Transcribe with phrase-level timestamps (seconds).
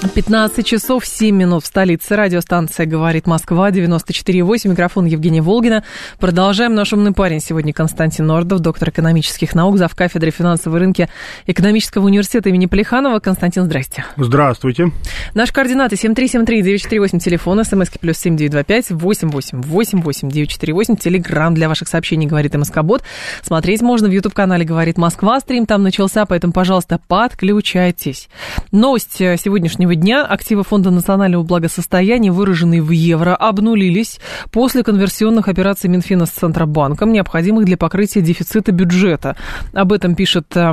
[0.00, 2.14] 15 часов 7 минут в столице.
[2.14, 4.68] Радиостанция «Говорит Москва», 94,8.
[4.68, 5.82] Микрофон Евгения Волгина.
[6.20, 6.76] Продолжаем.
[6.76, 9.96] Наш умный парень сегодня Константин Нордов, доктор экономических наук, зав.
[9.96, 11.08] кафедры финансовой рынки
[11.46, 13.18] Экономического университета имени Плеханова.
[13.18, 14.04] Константин, здрасте.
[14.16, 14.92] Здравствуйте.
[15.34, 23.02] Наши координаты 7373-948, телефон, смски плюс 7925 888 948, телеграмм для ваших сообщений «Говорит МСК-бот».
[23.42, 25.40] Смотреть можно в YouTube-канале «Говорит Москва».
[25.40, 28.28] Стрим там начался, поэтому, пожалуйста, подключайтесь.
[28.70, 29.36] Новость э,
[29.88, 30.24] сегодняшнего дня.
[30.24, 37.64] Активы Фонда национального благосостояния, выраженные в евро, обнулились после конверсионных операций Минфина с Центробанком, необходимых
[37.64, 39.36] для покрытия дефицита бюджета.
[39.72, 40.72] Об этом пишет э,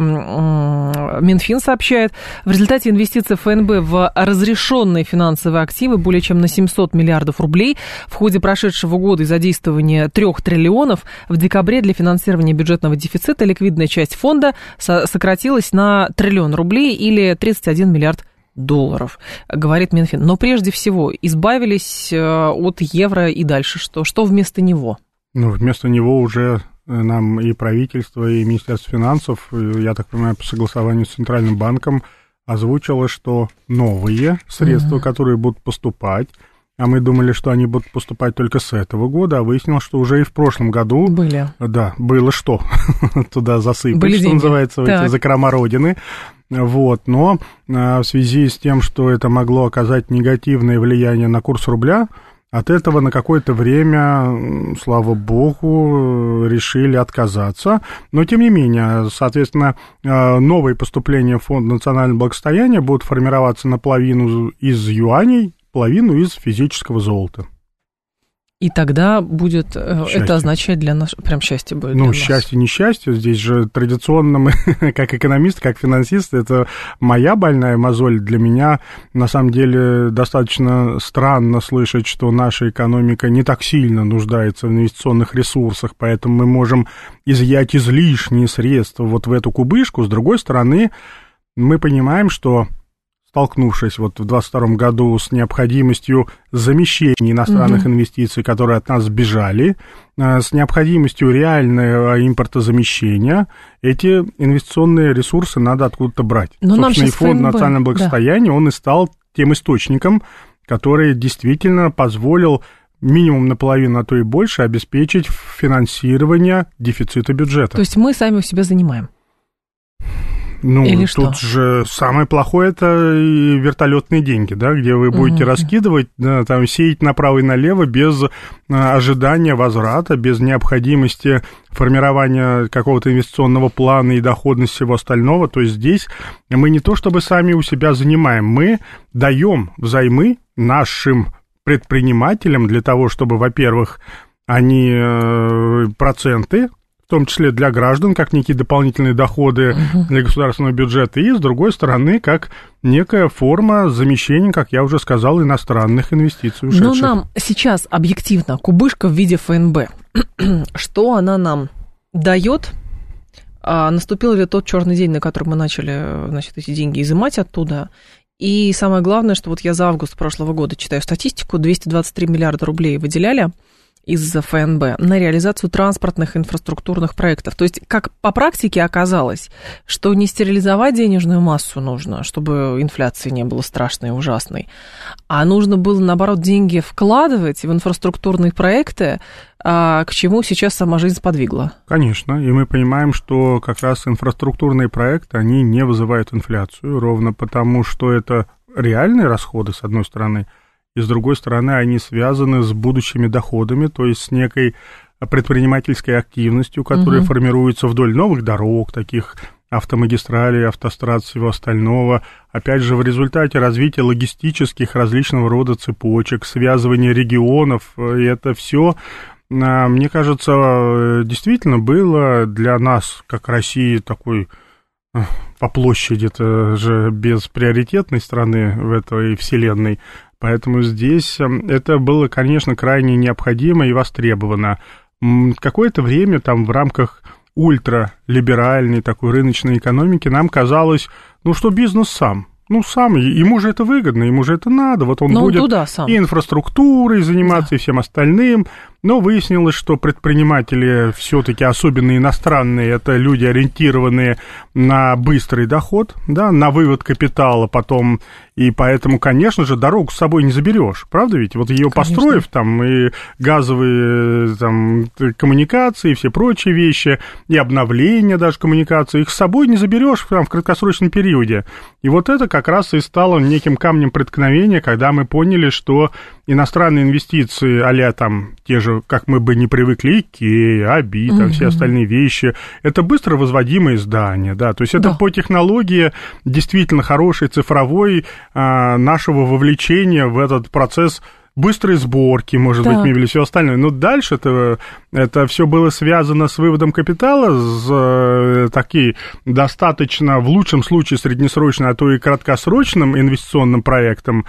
[1.21, 2.11] Минфин, сообщает.
[2.45, 7.77] В результате инвестиций ФНБ в разрешенные финансовые активы более чем на 700 миллиардов рублей
[8.07, 13.87] в ходе прошедшего года и задействования 3 триллионов в декабре для финансирования бюджетного дефицита ликвидная
[13.87, 18.25] часть фонда сократилась на триллион рублей или 31 миллиард
[18.55, 20.21] долларов, говорит Минфин.
[20.21, 24.03] Но прежде всего избавились э, от евро и дальше что?
[24.03, 24.97] Что вместо него?
[25.33, 30.43] Ну, вместо него уже э, нам и правительство, и Министерство финансов, я так понимаю, по
[30.43, 32.03] согласованию с Центральным банком
[32.45, 35.01] озвучило, что новые средства, mm-hmm.
[35.01, 36.29] которые будут поступать,
[36.77, 40.21] а мы думали, что они будут поступать только с этого года, а выяснилось, что уже
[40.21, 41.07] и в прошлом году...
[41.07, 41.47] Были.
[41.59, 42.59] Да, было что
[43.31, 44.35] туда засыпать, Были что деньги.
[44.35, 45.95] называется, в эти закрома Родины.
[46.49, 51.67] Вот, но а, в связи с тем, что это могло оказать негативное влияние на курс
[51.67, 52.07] рубля,
[52.51, 57.81] от этого на какое-то время, слава богу, решили отказаться.
[58.13, 59.75] Но, тем не менее, соответственно,
[60.05, 66.99] а, новые поступления в Фонд национального благосостояния будут формироваться наполовину из юаней, половину из физического
[66.99, 67.47] золота.
[68.61, 70.21] И тогда будет счастье.
[70.21, 71.95] это означать для нас прям счастье будет.
[71.95, 73.13] Ну, счастье, несчастье.
[73.13, 74.51] Здесь же традиционно мы,
[74.93, 76.65] как экономист, как финансист, это
[77.01, 78.21] моя больная мозоль.
[78.21, 78.79] Для меня,
[79.13, 85.35] на самом деле, достаточно странно слышать, что наша экономика не так сильно нуждается в инвестиционных
[85.35, 86.87] ресурсах, поэтому мы можем
[87.25, 90.03] изъять излишние средства вот в эту кубышку.
[90.03, 90.91] С другой стороны,
[91.57, 92.69] мы понимаем, что
[93.35, 97.89] столкнувшись вот в 2022 году с необходимостью замещения иностранных угу.
[97.89, 99.75] инвестиций, которые от нас сбежали,
[100.17, 103.47] с необходимостью реального импортозамещения,
[103.81, 106.51] эти инвестиционные ресурсы надо откуда-то брать.
[106.61, 108.53] Но Собственно, и фонд национального благосостояния, да.
[108.53, 110.23] он и стал тем источником,
[110.65, 112.63] который действительно позволил
[113.01, 117.75] минимум наполовину, а то и больше, обеспечить финансирование дефицита бюджета.
[117.75, 119.09] То есть мы сами у себя занимаем?
[120.61, 121.47] Ну, Или тут что?
[121.47, 125.47] же самое плохое это вертолетные деньги, да, где вы будете mm-hmm.
[125.47, 128.23] раскидывать, да, там сеять направо и налево без
[128.69, 135.47] а, ожидания возврата, без необходимости формирования какого-то инвестиционного плана и доходности всего остального.
[135.47, 136.07] То есть здесь
[136.49, 138.79] мы не то чтобы сами у себя занимаем, мы
[139.13, 141.27] даем взаймы нашим
[141.63, 143.99] предпринимателям для того, чтобы, во-первых,
[144.47, 146.69] они э, проценты
[147.05, 150.07] в том числе для граждан, как некие дополнительные доходы uh-huh.
[150.07, 152.49] для государственного бюджета, и, с другой стороны, как
[152.81, 156.81] некая форма замещения, как я уже сказал, иностранных инвестиций ушедших.
[156.81, 159.89] Но нам сейчас объективно кубышка в виде ФНБ,
[160.75, 161.69] что она нам
[162.11, 162.71] дает?
[163.61, 167.89] А наступил ли тот черный день, на который мы начали значит, эти деньги изымать оттуда?
[168.39, 172.97] И самое главное, что вот я за август прошлого года читаю статистику, 223 миллиарда рублей
[172.97, 173.49] выделяли
[174.05, 177.55] из ФНБ на реализацию транспортных инфраструктурных проектов.
[177.55, 179.49] То есть, как по практике оказалось,
[179.85, 184.67] что не стерилизовать денежную массу нужно, чтобы инфляции не было страшной и ужасной,
[185.27, 189.19] а нужно было, наоборот, деньги вкладывать в инфраструктурные проекты,
[189.57, 191.73] к чему сейчас сама жизнь сподвигла.
[191.87, 197.83] Конечно, и мы понимаем, что как раз инфраструктурные проекты, они не вызывают инфляцию, ровно потому,
[197.83, 198.45] что это
[198.75, 200.45] реальные расходы, с одной стороны,
[200.95, 204.75] и с другой стороны они связаны с будущими доходами, то есть с некой
[205.19, 207.27] предпринимательской активностью, которая угу.
[207.27, 209.35] формируется вдоль новых дорог, таких
[209.69, 212.21] автомагистралей, автострад, всего остального.
[212.51, 218.95] Опять же, в результате развития логистических различного рода цепочек, связывания регионов, и это все
[219.47, 224.47] мне кажется, действительно было для нас, как России, такой
[225.59, 229.99] по площади это же бесприоритетной страны в этой вселенной.
[230.39, 234.79] Поэтому здесь это было, конечно, крайне необходимо и востребовано.
[235.59, 237.23] Какое-то время там в рамках
[237.55, 241.09] ультралиберальной такой рыночной экономики нам казалось,
[241.43, 245.21] ну что бизнес сам, ну, сам, ему же это выгодно, ему же это надо, вот
[245.21, 246.09] он Но будет он туда сам.
[246.09, 247.75] и инфраструктурой заниматься, да.
[247.75, 248.65] и всем остальным,
[249.05, 254.39] но выяснилось, что предприниматели все-таки, особенно иностранные, это люди, ориентированные
[254.73, 258.19] на быстрый доход, да, на вывод капитала потом,
[258.55, 261.55] и поэтому, конечно же, дорогу с собой не заберешь, правда ведь?
[261.55, 265.05] Вот ее построив, там, и газовые там,
[265.37, 270.45] коммуникации, и все прочие вещи, и обновление даже коммуникаций, их с собой не заберешь там,
[270.45, 271.63] в краткосрочном периоде.
[272.01, 276.09] И вот это как раз и стало неким камнем преткновения, когда мы поняли, что
[276.47, 281.53] иностранные инвестиции, а там те же, как мы бы не привыкли, Икея, Аби, там угу.
[281.53, 282.53] все остальные вещи,
[282.83, 285.15] это быстро возводимые здания, да, то есть это да.
[285.15, 286.11] по технологии
[286.43, 291.21] действительно хорошей цифровой а, нашего вовлечения в этот процесс
[291.55, 292.91] быстрой сборки, может да.
[292.91, 293.77] быть, мебели, все остальное.
[293.77, 294.77] Но дальше это,
[295.11, 299.15] это все было связано с выводом капитала, с э, такие
[299.45, 304.45] достаточно, в лучшем случае, среднесрочно, а то и краткосрочным инвестиционным проектом.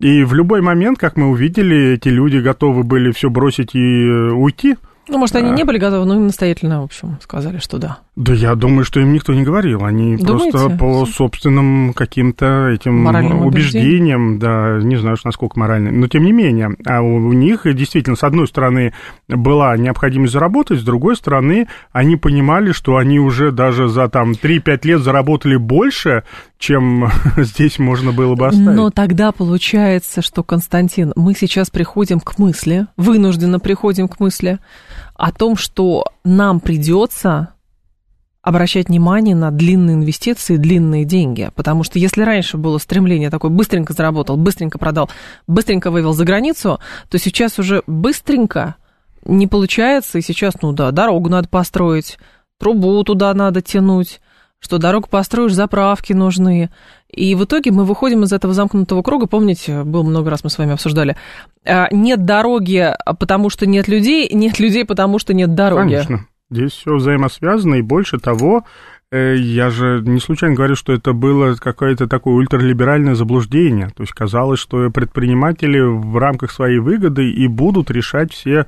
[0.00, 4.30] И в любой момент, как мы увидели, эти люди готовы были все бросить и э,
[4.30, 4.76] уйти.
[5.08, 5.54] Ну, может, они а...
[5.54, 7.98] не были готовы, но им настоятельно, в общем, сказали, что да.
[8.14, 9.84] Да я думаю, что им никто не говорил.
[9.84, 10.50] Они Думаете?
[10.50, 16.32] просто по собственным каким-то этим Моральным убеждениям, да, не знаю, насколько моральным, но тем не
[16.32, 18.92] менее, а у, у них действительно, с одной стороны,
[19.28, 24.80] была необходимость заработать, с другой стороны, они понимали, что они уже даже за там 3-5
[24.82, 26.24] лет заработали больше,
[26.58, 28.66] чем здесь можно было бы оставить.
[28.66, 34.58] Но тогда получается, что, Константин, мы сейчас приходим к мысли, вынужденно приходим к мысли
[35.14, 37.54] о том, что нам придется
[38.42, 41.50] обращать внимание на длинные инвестиции, длинные деньги.
[41.54, 45.10] Потому что если раньше было стремление такое, быстренько заработал, быстренько продал,
[45.46, 48.76] быстренько вывел за границу, то сейчас уже быстренько
[49.24, 52.18] не получается, и сейчас, ну да, дорогу надо построить,
[52.58, 54.20] трубу туда надо тянуть,
[54.60, 56.70] что дорогу построишь, заправки нужны.
[57.10, 59.26] И в итоге мы выходим из этого замкнутого круга.
[59.26, 61.16] Помните, было много раз мы с вами обсуждали.
[61.64, 65.94] А, нет дороги, потому что нет людей, нет людей, потому что нет дороги.
[65.94, 66.26] Конечно.
[66.50, 68.64] Здесь все взаимосвязано, и больше того,
[69.10, 73.88] я же не случайно говорю, что это было какое-то такое ультралиберальное заблуждение.
[73.96, 78.66] То есть казалось, что предприниматели в рамках своей выгоды и будут решать все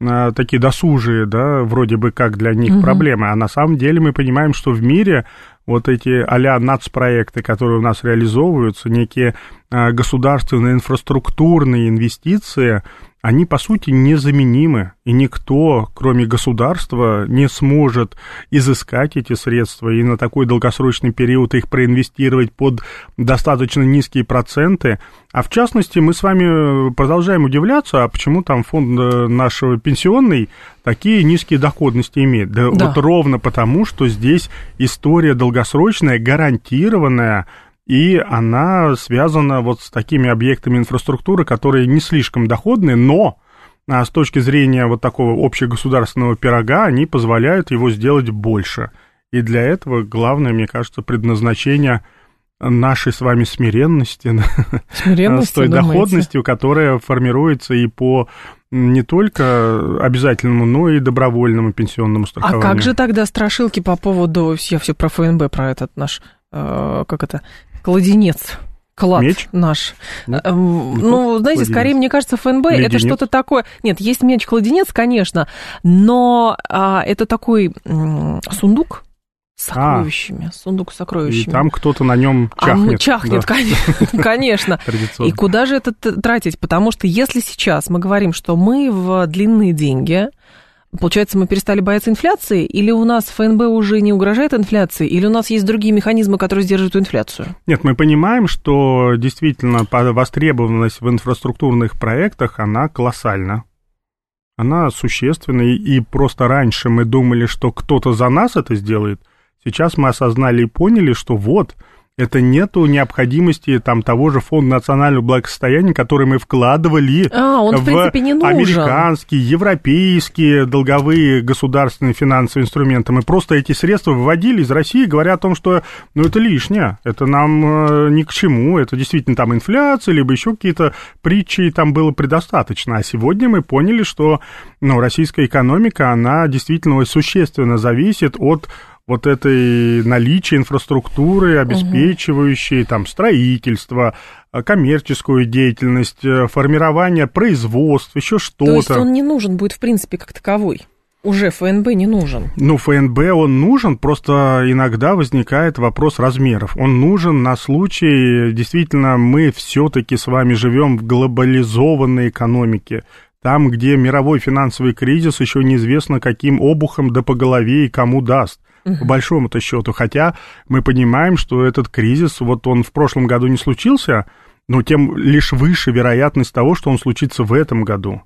[0.00, 2.82] а, такие досужие, да, вроде бы как для них угу.
[2.82, 3.28] проблемы.
[3.28, 5.26] А на самом деле мы понимаем, что в мире
[5.66, 9.34] вот эти а-ля нацпроекты, которые у нас реализовываются, некие
[9.70, 12.82] а, государственные инфраструктурные инвестиции,
[13.22, 18.16] они, по сути, незаменимы, и никто, кроме государства, не сможет
[18.50, 22.80] изыскать эти средства и на такой долгосрочный период их проинвестировать под
[23.16, 24.98] достаточно низкие проценты.
[25.32, 30.48] А в частности, мы с вами продолжаем удивляться, а почему там фонд э, нашего пенсионный
[30.82, 32.50] такие низкие доходности имеет.
[32.50, 32.88] Да, да.
[32.88, 37.46] вот ровно потому, что здесь история долгосрочная, гарантированная,
[37.92, 43.38] и она связана вот с такими объектами инфраструктуры, которые не слишком доходные, но
[43.86, 48.92] а, с точки зрения вот такого общегосударственного пирога они позволяют его сделать больше.
[49.30, 52.02] И для этого главное, мне кажется, предназначение
[52.60, 54.40] нашей с вами смиренности,
[54.90, 55.86] смиренности с той думаете?
[55.86, 58.26] доходностью, которая формируется и по
[58.70, 62.66] не только обязательному, но и добровольному пенсионному страхованию.
[62.66, 66.22] А как же тогда страшилки по поводу, я все про ФНБ, про этот наш,
[66.52, 67.42] э, как это,
[67.82, 68.58] кладенец
[68.94, 69.48] клад меч?
[69.52, 69.94] наш.
[70.26, 70.40] Нет?
[70.44, 71.68] Эм, ну, знаете, кладенец.
[71.68, 72.88] скорее, мне кажется, ФНБ Леденец.
[72.88, 73.64] это что-то такое.
[73.82, 75.48] Нет, есть меч-кладенец, конечно,
[75.82, 79.04] но а, это такой м, сундук
[79.56, 79.74] с а.
[79.74, 81.50] сокровищами, а, сундук с сокровищами.
[81.50, 82.94] И там кто-то на нем чахнет.
[82.94, 84.06] А, чахнет, да.
[84.22, 84.80] конечно.
[85.18, 86.58] И куда же это тратить?
[86.58, 90.28] Потому что если сейчас мы говорим, что мы в длинные деньги,
[91.00, 95.30] Получается, мы перестали бояться инфляции, или у нас ФНБ уже не угрожает инфляции, или у
[95.30, 97.56] нас есть другие механизмы, которые сдерживают инфляцию?
[97.66, 103.64] Нет, мы понимаем, что действительно востребованность в инфраструктурных проектах, она колоссальна.
[104.58, 109.22] Она существенна, и просто раньше мы думали, что кто-то за нас это сделает.
[109.64, 111.74] Сейчас мы осознали и поняли, что вот,
[112.18, 117.80] это нету необходимости там того же фонда национального благосостояния, который мы вкладывали а, он, в,
[117.80, 118.54] в принципе, не нужен.
[118.54, 123.12] американские, европейские долговые государственные финансовые инструменты.
[123.12, 125.82] Мы просто эти средства выводили из России, говоря о том, что
[126.14, 130.50] ну, это лишнее, это нам э, ни к чему, это действительно там инфляция, либо еще
[130.50, 130.92] какие-то
[131.22, 132.98] притчи там было предостаточно.
[132.98, 134.40] А сегодня мы поняли, что
[134.82, 138.68] ну, российская экономика, она действительно существенно зависит от
[139.06, 142.88] вот этой наличия инфраструктуры, обеспечивающей угу.
[142.88, 144.14] там строительство,
[144.52, 148.64] э, коммерческую деятельность, э, формирование производства, еще что-то.
[148.64, 150.82] То есть он не нужен будет в принципе как таковой?
[151.24, 152.50] Уже ФНБ не нужен.
[152.56, 156.76] Ну, ФНБ он нужен, просто иногда возникает вопрос размеров.
[156.76, 163.04] Он нужен на случай, действительно, мы все-таки с вами живем в глобализованной экономике.
[163.40, 168.60] Там, где мировой финансовый кризис еще неизвестно, каким обухом да по голове и кому даст
[168.84, 168.96] угу.
[168.96, 169.92] по большому-то счету.
[169.92, 170.36] Хотя
[170.68, 174.26] мы понимаем, что этот кризис, вот он в прошлом году не случился,
[174.68, 178.22] но тем лишь выше вероятность того, что он случится в этом году.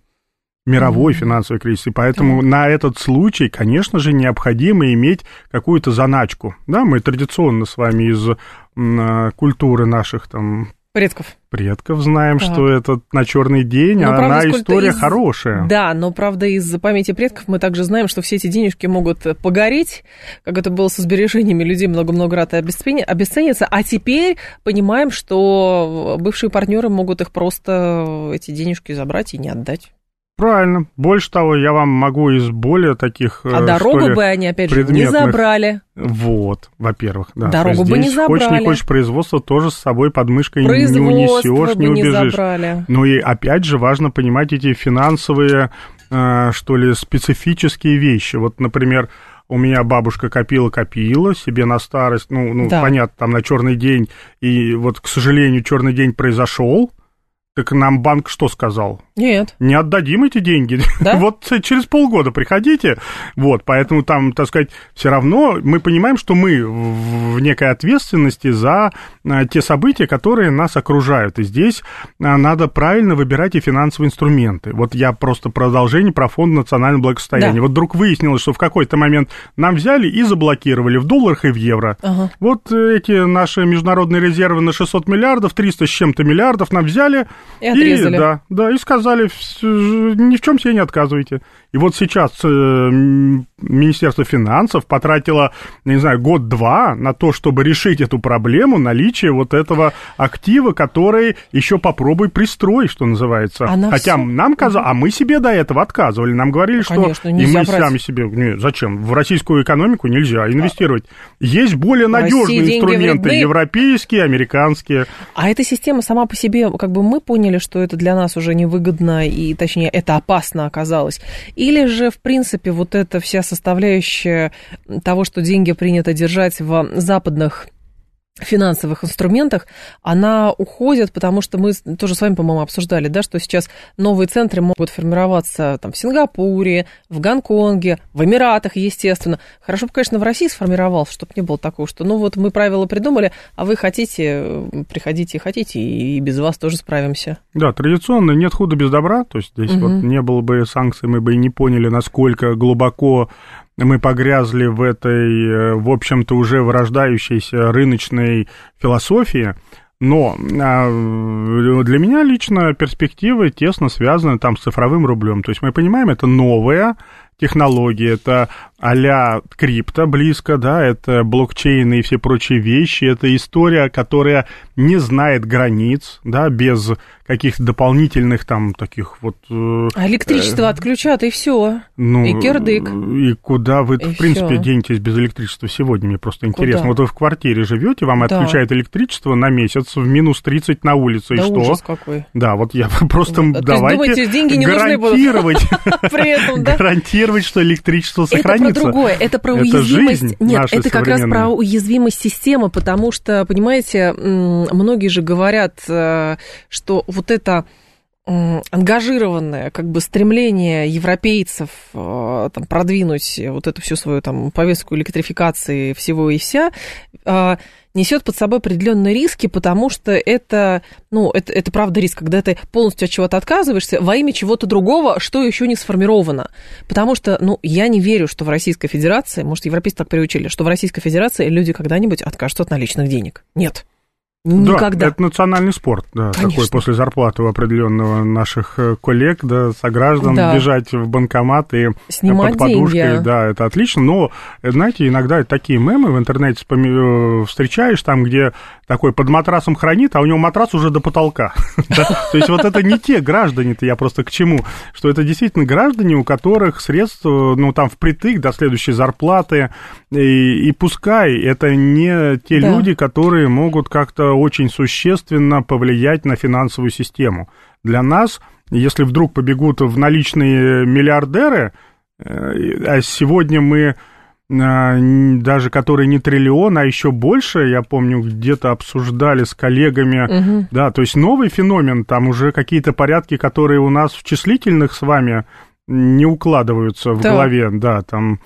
[0.67, 1.21] Мировой угу.
[1.21, 1.87] финансовый кризис.
[1.87, 2.49] И поэтому да.
[2.49, 6.57] на этот случай, конечно же, необходимо иметь какую-то заначку.
[6.67, 8.37] Да, мы традиционно с вами из
[8.77, 11.37] м, культуры наших там Предков.
[11.51, 12.51] Предков знаем, так.
[12.51, 14.99] что это на черный день, но, а правда, она история из...
[14.99, 15.67] хорошая.
[15.69, 20.05] Да, но правда из памяти предков мы также знаем, что все эти денежки могут погореть,
[20.43, 26.89] как это было со сбережениями людей много-много раз обесцениться, а теперь понимаем, что бывшие партнеры
[26.89, 29.93] могут их просто эти денежки забрать и не отдать.
[30.37, 30.87] Правильно.
[30.99, 33.41] Больше того, я вам могу из более таких...
[33.45, 35.81] А э, дорогу ли, бы они, опять же, не забрали.
[35.95, 37.49] Вот, во-первых, да.
[37.49, 38.41] Дорогу бы не забрали.
[38.41, 42.25] Хочешь, не хочешь производство, тоже с собой под мышкой не унесешь, не убежишь.
[42.25, 42.85] Не забрали.
[42.87, 45.71] Ну и опять же важно понимать эти финансовые,
[46.11, 48.37] э, что ли, специфические вещи.
[48.37, 49.09] Вот, например,
[49.49, 52.83] у меня бабушка копила-копила себе на старость, ну, ну да.
[52.83, 54.09] понятно, там на черный день,
[54.41, 56.91] и вот, к сожалению, черный день произошел,
[57.57, 59.01] так нам банк что сказал?
[59.17, 59.55] Нет.
[59.59, 60.79] Не отдадим эти деньги.
[61.01, 61.17] Да?
[61.17, 62.99] вот через полгода приходите.
[63.35, 68.93] Вот, поэтому там, так сказать, все равно мы понимаем, что мы в некой ответственности за
[69.25, 71.39] а, те события, которые нас окружают.
[71.39, 71.83] И здесь
[72.21, 74.75] а, надо правильно выбирать и финансовые инструменты.
[74.75, 77.55] Вот я просто продолжение про фонд национального благосостояния.
[77.55, 77.63] Да.
[77.63, 81.57] Вот вдруг выяснилось, что в какой-то момент нам взяли и заблокировали в долларах и в
[81.57, 81.97] евро.
[82.03, 82.31] Ага.
[82.39, 87.27] Вот эти наши международные резервы на 600 миллиардов, 300 с чем-то миллиардов нам взяли
[87.61, 88.17] и отрезали.
[88.17, 89.25] И, да, да, и сказали,
[89.63, 91.41] ни в чем себе не отказывайте.
[91.77, 95.53] И вот сейчас э, Министерство финансов потратило,
[95.85, 101.77] не знаю, год-два на то, чтобы решить эту проблему наличия вот этого актива, который еще
[101.79, 103.67] попробуй пристрой, что называется.
[103.67, 104.25] А Хотя все...
[104.25, 106.33] нам казалось, а мы себе до этого отказывали.
[106.33, 107.69] Нам говорили, что Конечно, и мы брать.
[107.69, 109.05] сами себе, не, зачем?
[109.05, 111.05] В российскую экономику нельзя инвестировать.
[111.41, 115.05] Есть более надежные инструменты, европейские, американские.
[115.35, 118.55] А эта система сама по себе, как бы мы поняли, что это для нас уже
[118.55, 121.21] невыгодно, и точнее, это опасно оказалось.
[121.55, 124.53] И или же, в принципе, вот эта вся составляющая
[125.03, 127.69] того, что деньги принято держать в западных
[128.41, 129.67] финансовых инструментах,
[130.03, 134.61] она уходит, потому что мы тоже с вами, по-моему, обсуждали, да, что сейчас новые центры
[134.61, 139.39] могут формироваться там, в Сингапуре, в Гонконге, в Эмиратах, естественно.
[139.61, 142.87] Хорошо бы, конечно, в России сформировался, чтобы не было такого, что ну вот мы правила
[142.87, 147.39] придумали, а вы хотите, приходите, хотите, и без вас тоже справимся.
[147.55, 149.89] Да, традиционно нет худа без добра, то есть здесь угу.
[149.89, 153.31] вот не было бы санкций, мы бы и не поняли, насколько глубоко
[153.85, 158.49] мы погрязли в этой, э, в общем-то, уже вырождающейся рыночной
[158.81, 159.55] философии,
[159.99, 160.91] но а,
[161.83, 165.43] для меня лично перспективы тесно связаны там с цифровым рублем.
[165.43, 166.97] То есть мы понимаем, это новая
[167.39, 174.47] технология, это а-ля крипто близко, да, это блокчейны и все прочие вещи, это история, которая
[174.77, 176.93] не знает границ, да, без
[177.27, 179.37] каких-то дополнительных там таких вот...
[179.51, 181.81] Э, а электричество э, отключат, и все.
[181.97, 182.89] Ну, и кирдык.
[182.89, 184.63] И куда вы, и в принципе, всё.
[184.63, 186.09] денетесь без электричества сегодня?
[186.09, 186.83] Мне просто интересно.
[186.83, 186.89] Куда?
[186.89, 188.27] Вот вы в квартире живете, вам да.
[188.27, 191.55] отключают электричество на месяц в минус 30 на улице, да и что?
[191.55, 192.27] ужас какой.
[192.33, 193.61] Да, вот я просто да.
[193.61, 195.69] давайте думаете, деньги не гарантировать,
[196.03, 196.77] При этом, да?
[196.77, 198.66] гарантировать, что электричество сохранится.
[198.71, 200.41] Это про другое, это про уязвимость.
[200.41, 206.37] Нет, это как раз про уязвимость системы, потому что, понимаете, многие же говорят, э,
[206.69, 207.65] что вот это
[208.27, 215.93] ангажированное как бы стремление европейцев э, там, продвинуть вот эту всю свою там повестку электрификации
[215.93, 216.73] всего и вся
[217.25, 217.57] э,
[217.95, 222.59] несет под собой определенные риски, потому что это, ну, это, это правда риск, когда ты
[222.73, 226.51] полностью от чего-то отказываешься во имя чего-то другого, что еще не сформировано.
[226.89, 230.65] Потому что, ну, я не верю, что в Российской Федерации, может, европейцы так приучили, что
[230.65, 233.45] в Российской Федерации люди когда-нибудь откажутся от наличных денег.
[233.55, 233.87] Нет.
[234.47, 234.99] Никогда.
[234.99, 236.51] Да, это национальный спорт, да, Конечно.
[236.51, 240.55] такой после зарплаты у определенного наших э, коллег, да, сограждан, да.
[240.55, 243.25] бежать в банкомат и Снимать под подушкой, деньги.
[243.25, 244.31] да, это отлично, но,
[244.63, 248.53] знаете, иногда такие мемы в интернете э, встречаешь, там, где
[248.87, 251.53] такой под матрасом хранит, а у него матрас уже до потолка.
[251.89, 254.61] То есть вот это не те граждане-то, я просто к чему,
[254.93, 259.71] что это действительно граждане, у которых средств, ну, там, впритык до следующей зарплаты,
[260.13, 267.49] и пускай это не те люди, которые могут как-то очень существенно повлиять на финансовую систему.
[267.83, 268.41] Для нас,
[268.71, 271.73] если вдруг побегут в наличные миллиардеры,
[272.19, 273.97] э, а сегодня мы
[274.49, 280.69] а, даже которые не триллион, а еще больше, я помню, где-то обсуждали с коллегами, угу.
[280.71, 285.03] да, то есть новый феномен, там уже какие-то порядки, которые у нас в числительных с
[285.03, 285.45] вами
[285.89, 287.33] не укладываются в да.
[287.33, 288.39] голове, да, там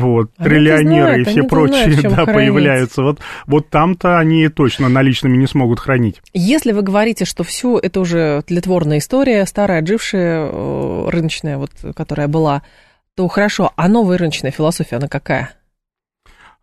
[0.00, 2.34] вот, они триллионеры знают, и все прочие, знают, да, хранить.
[2.34, 3.02] появляются.
[3.02, 6.20] Вот, вот там-то они точно наличными не смогут хранить.
[6.32, 12.28] Если вы говорите, что все это уже тлетворная история, старая, отжившая, э, рыночная, вот, которая
[12.28, 12.62] была,
[13.14, 15.55] то хорошо, а новая рыночная философия, она какая?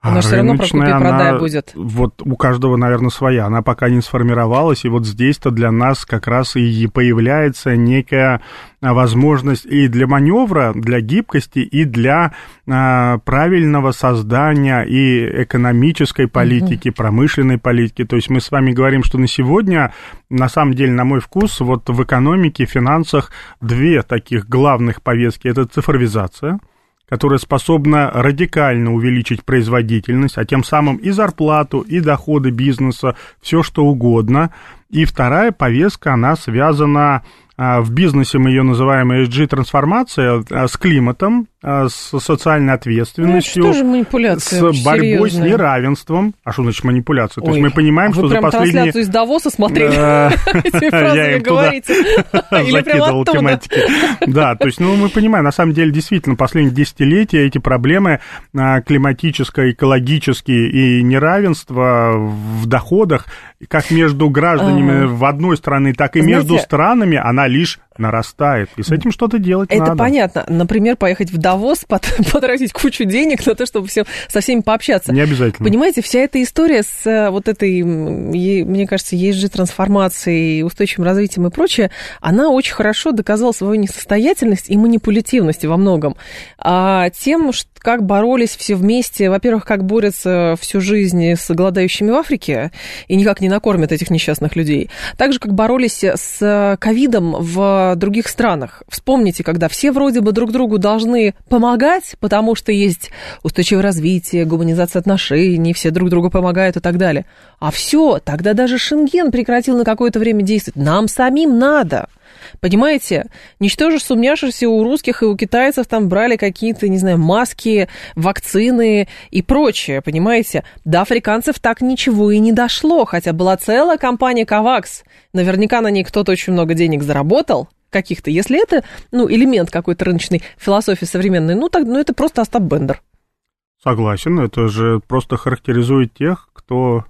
[0.04, 1.72] Она а все равно про купи-продай будет.
[1.76, 3.46] Вот у каждого, наверное, своя.
[3.46, 8.42] Она пока не сформировалась, и вот здесь-то для нас как раз и появляется некая
[8.82, 12.34] возможность и для маневра, для гибкости, и для
[12.68, 16.96] а, правильного создания и экономической политики, угу.
[16.98, 18.04] промышленной политики.
[18.04, 19.94] То есть мы с вами говорим, что на сегодня,
[20.30, 23.32] на самом деле, на мой вкус, вот в экономике, финансах
[23.62, 25.48] две таких главных повестки.
[25.48, 26.60] Это цифровизация–
[27.08, 33.86] которая способна радикально увеличить производительность, а тем самым и зарплату, и доходы бизнеса, все что
[33.86, 34.52] угодно.
[34.90, 37.24] И вторая повестка, она связана
[37.56, 43.84] а, в бизнесе мы ее называем ESG-трансформация а, с климатом, с социальной ответственностью, ну, что
[43.86, 45.30] манипуляция, с борьбой серьезная.
[45.30, 46.36] с неравенством.
[46.44, 47.42] А что значит манипуляция?
[47.42, 48.72] Ой, То есть мы понимаем, а что за последние...
[48.74, 49.94] трансляцию из Давоса смотрели?
[51.16, 51.72] Я им туда
[52.72, 53.80] закидывал тематики.
[54.28, 58.20] Да, то есть, ну, мы понимаем, на самом деле, действительно, последние десятилетия эти проблемы
[58.52, 63.28] климатическое, экологические и неравенство в доходах,
[63.70, 68.92] как между гражданами в одной стране, так и между странами, она лишь нарастает, и с
[68.92, 69.92] этим что-то делать Это надо.
[69.92, 70.46] Это понятно.
[70.48, 71.53] Например, поехать в Давос,
[72.32, 75.12] потратить кучу денег на то, чтобы все, со всеми пообщаться.
[75.14, 75.68] Не обязательно.
[75.68, 81.50] Понимаете, вся эта история с э, вот этой, мне кажется, ESG трансформацией, устойчивым развитием и
[81.50, 86.16] прочее, она очень хорошо доказала свою несостоятельность и манипулятивность во многом.
[86.66, 92.72] А тем, как боролись все вместе, во-первых, как борются всю жизнь с голодающими в Африке
[93.10, 98.30] и никак не накормят этих несчастных людей, так же, как боролись с ковидом в других
[98.30, 98.84] странах.
[98.88, 103.12] Вспомните, когда все вроде бы друг другу должны помогать, потому что есть
[103.44, 107.26] устойчивое развитие, гуманизация отношений, все друг другу помогают и так далее.
[107.60, 110.78] А все, тогда даже Шенген прекратил на какое-то время действовать.
[110.78, 112.08] Нам самим надо.
[112.64, 113.26] Понимаете,
[113.60, 119.42] ничтоже сумняшися у русских и у китайцев там брали какие-то, не знаю, маски, вакцины и
[119.42, 120.64] прочее, понимаете?
[120.86, 125.04] До африканцев так ничего и не дошло, хотя была целая компания Ковакс.
[125.34, 128.32] Наверняка на ней кто-то очень много денег заработал, каких-то.
[128.32, 133.02] Если это, ну, элемент какой-то рыночной философии современной, ну, так, ну, это просто Остап Бендер.
[133.84, 137.04] Согласен, это же просто характеризует тех, кто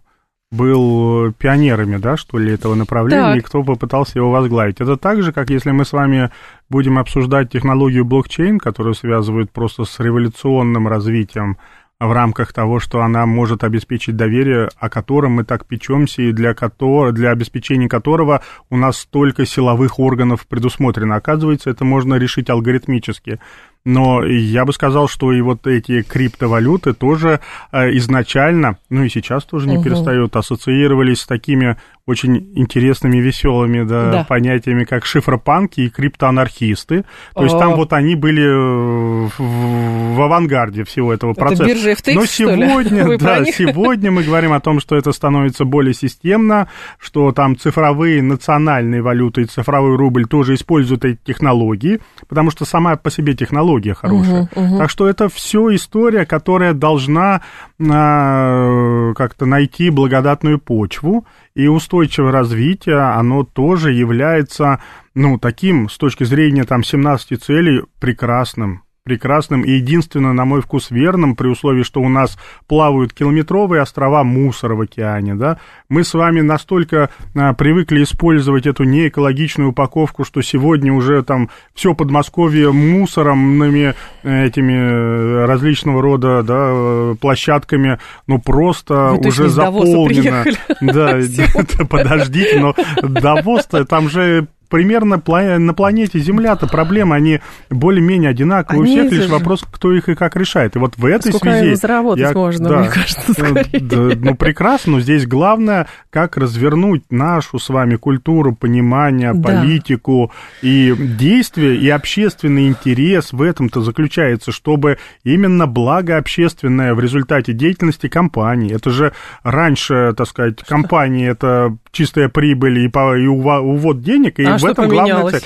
[0.54, 3.38] был пионерами, да, что ли, этого направления, так.
[3.38, 4.80] и кто попытался его возглавить.
[4.80, 6.30] Это так же, как если мы с вами
[6.70, 11.58] будем обсуждать технологию блокчейн, которую связывают просто с революционным развитием
[12.00, 16.54] в рамках того, что она может обеспечить доверие, о котором мы так печемся и для,
[16.54, 21.16] которого, для обеспечения которого у нас столько силовых органов предусмотрено.
[21.16, 23.39] Оказывается, это можно решить алгоритмически.
[23.86, 27.41] Но я бы сказал, что и вот эти криптовалюты тоже
[27.72, 29.84] э, изначально, ну и сейчас тоже не угу.
[29.86, 34.24] перестают, ассоциировались с такими очень интересными, веселыми да, да.
[34.26, 37.06] понятиями, как шифропанки и криптоанархисты.
[37.34, 41.63] То есть там вот они были э, в, в авангарде всего этого процесса.
[41.63, 46.68] Это FTX, Но сегодня, да, сегодня мы говорим о том, что это становится более системно,
[47.00, 52.98] что там цифровые национальные валюты и цифровой рубль тоже используют эти технологии, потому что сама
[52.98, 54.50] по себе технология хорошая.
[54.54, 54.78] Угу, угу.
[54.80, 57.42] Так что это все история, которая должна
[57.80, 64.82] а, как-то найти благодатную почву и устойчивое развитие, оно тоже является,
[65.13, 70.89] ну, таким, с точки зрения, там, 17 целей, прекрасным прекрасным и единственно, на мой вкус,
[70.89, 72.38] верным, при условии, что у нас
[72.68, 75.58] плавают километровые острова мусора в океане, да,
[75.89, 81.94] мы с вами настолько а, привыкли использовать эту неэкологичную упаковку, что сегодня уже там все
[81.94, 90.46] Подмосковье мусорными этими э, различного рода, да, э, площадками, ну, просто Вы уже заполнено.
[90.80, 91.20] Да,
[91.89, 95.22] подождите, но Давос-то там же примерно
[95.60, 99.32] на планете Земля-то проблемы, они более-менее одинаковые они у всех, лишь же.
[99.32, 100.76] вопрос, кто их и как решает.
[100.76, 101.76] И вот в этой Сколько связи...
[101.76, 103.80] заработать я, можно, да, мне кажется, скорее.
[103.80, 109.50] Да, ну, прекрасно, но здесь главное, как развернуть нашу с вами культуру, понимание, да.
[109.50, 110.32] политику
[110.64, 118.08] и действия, и общественный интерес в этом-то заключается, чтобы именно благо общественное в результате деятельности
[118.08, 124.46] компании, это же раньше, так сказать, компании это чистая прибыль и, и увод денег, и
[124.46, 125.43] а в этом главная цель.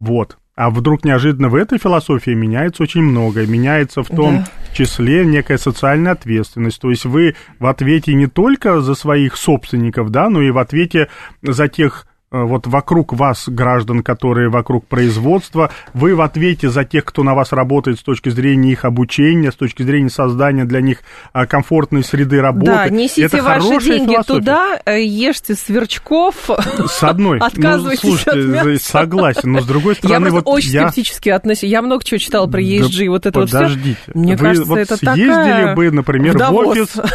[0.00, 0.36] Вот.
[0.56, 3.46] А вдруг неожиданно в этой философии меняется очень многое.
[3.46, 4.48] Меняется в том да.
[4.74, 6.80] числе некая социальная ответственность.
[6.80, 11.08] То есть вы в ответе не только за своих собственников, да, но и в ответе
[11.42, 17.22] за тех вот вокруг вас граждан, которые вокруг производства, вы в ответе за тех, кто
[17.22, 20.98] на вас работает с точки зрения их обучения, с точки зрения создания для них
[21.32, 22.72] а, комфортной среды работы.
[22.72, 24.22] Да, несите Это ваши деньги философия.
[24.22, 26.50] туда, э, ешьте сверчков,
[26.88, 28.90] с одной, ну, отказывайтесь ну, слушайте, от мяса.
[28.90, 30.26] согласен, но с другой стороны...
[30.26, 30.88] Я вот очень я...
[30.88, 33.98] скептически отношусь, я много чего читала про ESG, да вот это подождите.
[34.06, 34.18] вот все.
[34.18, 35.76] Мне вы кажется, вот это съездили такая...
[35.76, 36.96] бы, например, в, в офис...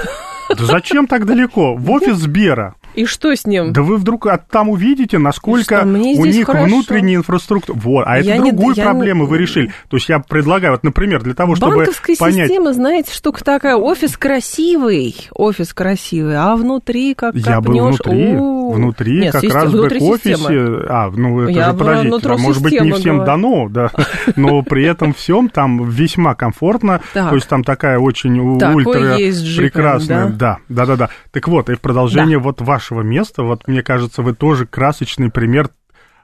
[0.58, 1.76] Да зачем так далеко?
[1.76, 2.76] В офис Сбера.
[2.96, 3.74] И что с ним?
[3.74, 6.66] Да вы вдруг там увидите, насколько у них хорошо.
[6.66, 7.78] внутренняя инфраструктура.
[7.78, 9.30] Вот, а я это не, другую проблему не...
[9.30, 9.72] вы решили.
[9.90, 12.48] То есть я предлагаю, вот, например, для того, чтобы Банковская понять...
[12.48, 19.20] система, знаете, штука такая, офис красивый, офис красивый, а внутри как Я бы внутри, внутри
[19.22, 20.86] Нет, как система, раз бэк-офисе...
[20.90, 23.26] А, ну это я же, подождите, а может быть, не всем говорю.
[23.26, 23.92] дано, да,
[24.36, 30.28] но при этом всем там весьма комфортно, то есть там такая очень ультра прекрасная...
[30.28, 31.10] Да, да, да, да.
[31.32, 35.70] Так вот, и в продолжение вот вашего места, вот мне кажется, вы тоже красочный пример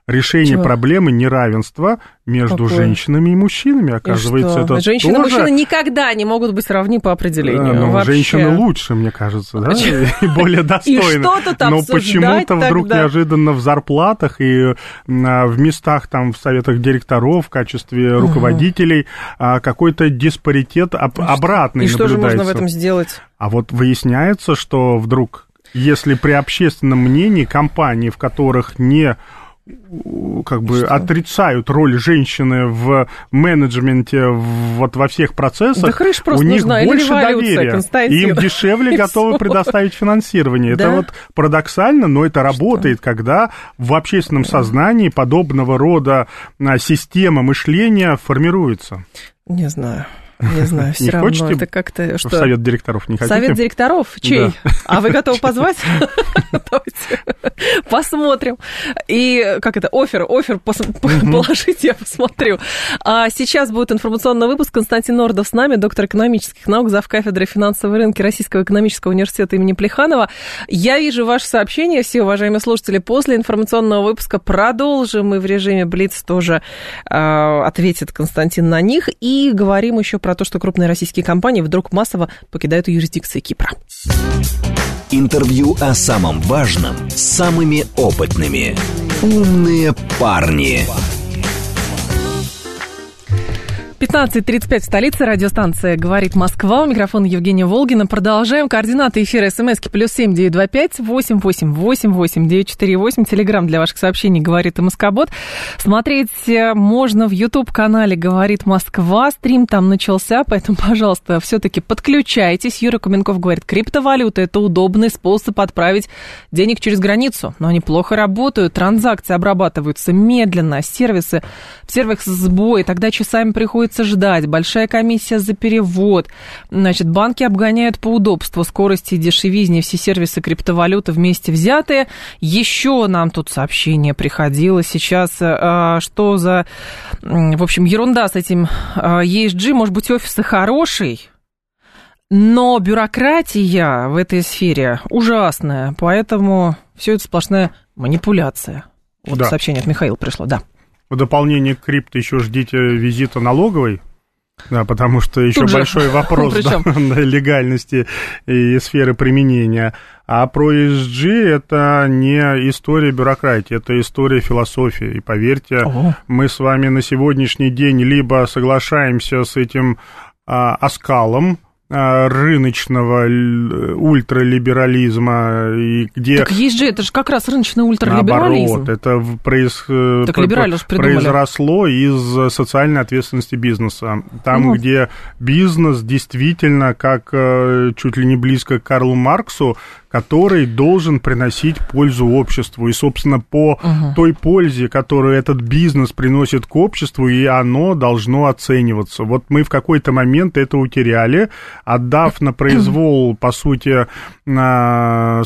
[0.08, 0.64] решения Чего?
[0.64, 2.78] проблемы неравенства между Какое?
[2.78, 3.94] женщинами и мужчинами.
[3.94, 5.30] Оказывается, и это Женщины тоже...
[5.30, 7.74] и мужчины никогда не могут быть равны по определению.
[7.74, 8.14] Ну, вообще.
[8.14, 11.00] женщины лучше, мне кажется, да, и более достойны.
[11.00, 14.74] И что тут Но почему-то вдруг неожиданно в зарплатах и
[15.08, 19.08] а, в местах там в советах директоров в качестве руководителей
[19.40, 19.62] угу.
[19.62, 23.22] какой-то диспаритет обратный И что же можно в этом сделать?
[23.38, 29.16] А вот выясняется, что вдруг если при общественном мнении компании, в которых не
[30.46, 30.96] как бы Что?
[30.96, 36.84] отрицают роль женщины в менеджменте вот во всех процессах, да у них нужна.
[36.86, 40.74] больше доверия, им дешевле готовы предоставить финансирование.
[40.74, 46.28] Это вот парадоксально, но это работает, когда в общественном сознании подобного рода
[46.60, 49.04] а, система мышления формируется.
[49.48, 50.06] Не знаю.
[50.40, 52.18] Не знаю, все равно хотите это как-то...
[52.18, 52.30] Что?
[52.30, 53.34] Совет директоров не хотите?
[53.34, 54.16] Совет директоров?
[54.22, 54.54] Чей?
[54.64, 54.72] Да.
[54.86, 55.78] А вы готовы позвать?
[57.90, 58.58] Посмотрим.
[59.08, 62.58] И как это, офер, офер положите, я посмотрю.
[63.04, 64.74] А сейчас будет информационный выпуск.
[64.74, 67.08] Константин Нордов с нами, доктор экономических наук, зав.
[67.08, 70.30] кафедры финансовой рынки Российского экономического университета имени Плеханова.
[70.68, 76.24] Я вижу ваше сообщение, все уважаемые слушатели, после информационного выпуска продолжим мы в режиме Блиц
[76.24, 76.62] тоже
[77.10, 79.10] э, ответит Константин на них.
[79.20, 83.70] И говорим еще про то, что крупные российские компании вдруг массово покидают юрисдикции Кипра.
[85.12, 88.76] Интервью о самом важном с самыми опытными.
[89.22, 90.86] Умные парни.
[94.00, 95.26] 15.35 в столице.
[95.26, 96.84] Радиостанция «Говорит Москва».
[96.84, 98.06] У микрофона Евгения Волгина.
[98.06, 98.70] Продолжаем.
[98.70, 103.26] Координаты эфира смски плюс семь девять два пять восемь восемь восемь восемь девять четыре восемь.
[103.26, 105.30] Телеграмм для ваших сообщений «Говорит и Москобот».
[105.80, 109.32] Смотреть э, можно в YouTube-канале «Говорит Москва».
[109.32, 112.84] Стрим там начался, поэтому, пожалуйста, все-таки подключайтесь.
[112.84, 116.08] Юра Куменков говорит, криптовалюта– это удобный способ отправить
[116.52, 117.56] денег через границу.
[117.58, 121.42] Но они плохо работают, транзакции обрабатываются медленно, сервисы,
[121.88, 126.28] в сервисах сбой, тогда часами приходится приходится ждать, большая комиссия за перевод.
[126.70, 132.08] Значит, банки обгоняют по удобству, скорости и дешевизне все сервисы криптовалюты вместе взятые.
[132.40, 136.66] Еще нам тут сообщение приходило сейчас, а, что за,
[137.22, 141.30] в общем, ерунда с этим а, ESG, может быть, офисы хороший,
[142.30, 148.86] но бюрократия в этой сфере ужасная, поэтому все это сплошная манипуляция.
[149.26, 149.46] Вот да.
[149.46, 150.62] сообщение от Михаила пришло, да.
[151.10, 154.02] В дополнение к крипто еще ждите визита налоговой
[154.70, 155.78] Да, потому что еще Тут же.
[155.78, 156.80] большой вопрос да,
[157.16, 158.08] легальности
[158.46, 159.94] и сферы применения.
[160.26, 162.40] А про ESG это не
[162.70, 165.18] история бюрократии, это история философии.
[165.18, 166.16] И поверьте, Ого.
[166.28, 169.98] мы с вами на сегодняшний день либо соглашаемся с этим
[170.46, 177.84] а, оскалом, рыночного л- ультралиберализма, и где Так есть же, это же как раз рыночный
[177.84, 178.76] ультралиберализм.
[178.76, 180.36] Наоборот, это произ- э, Так
[180.98, 184.24] произросло из социальной ответственности бизнеса.
[184.44, 184.76] Там, Ну.
[184.76, 189.78] где бизнес действительно, как э, чуть ли не близко к Карлу Марксу,
[190.10, 192.88] который должен приносить пользу обществу.
[192.88, 193.80] И, собственно, по
[194.16, 199.24] той пользе, которую этот бизнес приносит к обществу, и оно должно оцениваться.
[199.24, 201.50] Вот мы в какой-то момент это утеряли,
[201.86, 204.08] отдав на произвол, по сути,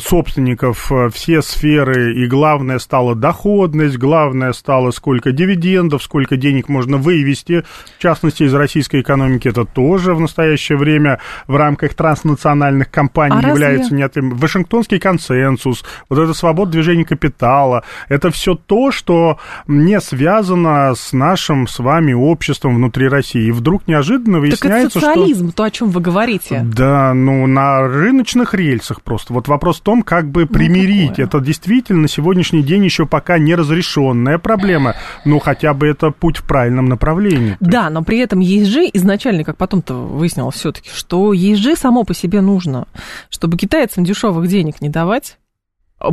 [0.00, 7.64] собственников все сферы, и главное стало доходность, главное стало сколько дивидендов, сколько денег можно вывести,
[7.98, 13.42] в частности, из российской экономики, это тоже в настоящее время в рамках транснациональных компаний А
[13.42, 19.98] разве- является неотъем- Вашингтонский консенсус, вот это свобода движения капитала, это все то, что не
[20.00, 23.46] связано с нашим с вами обществом внутри России.
[23.46, 25.08] И вдруг неожиданно Так это выясняется, что...
[25.08, 26.60] социализм, то, о чем вы говорите.
[26.64, 29.32] Да, ну на рыночных рельсах просто.
[29.32, 31.10] Вот вопрос в том, как бы примирить.
[31.10, 31.26] такое.
[31.26, 36.38] это действительно на сегодняшний день еще пока не разрешенная проблема, но хотя бы это путь
[36.38, 37.56] в правильном направлении.
[37.60, 42.40] Да, но при этом ESG изначально, как потом-то выяснилось все-таки, что ESG само по себе
[42.40, 42.86] нужно,
[43.30, 45.38] чтобы китайцам дешевых денег не давать.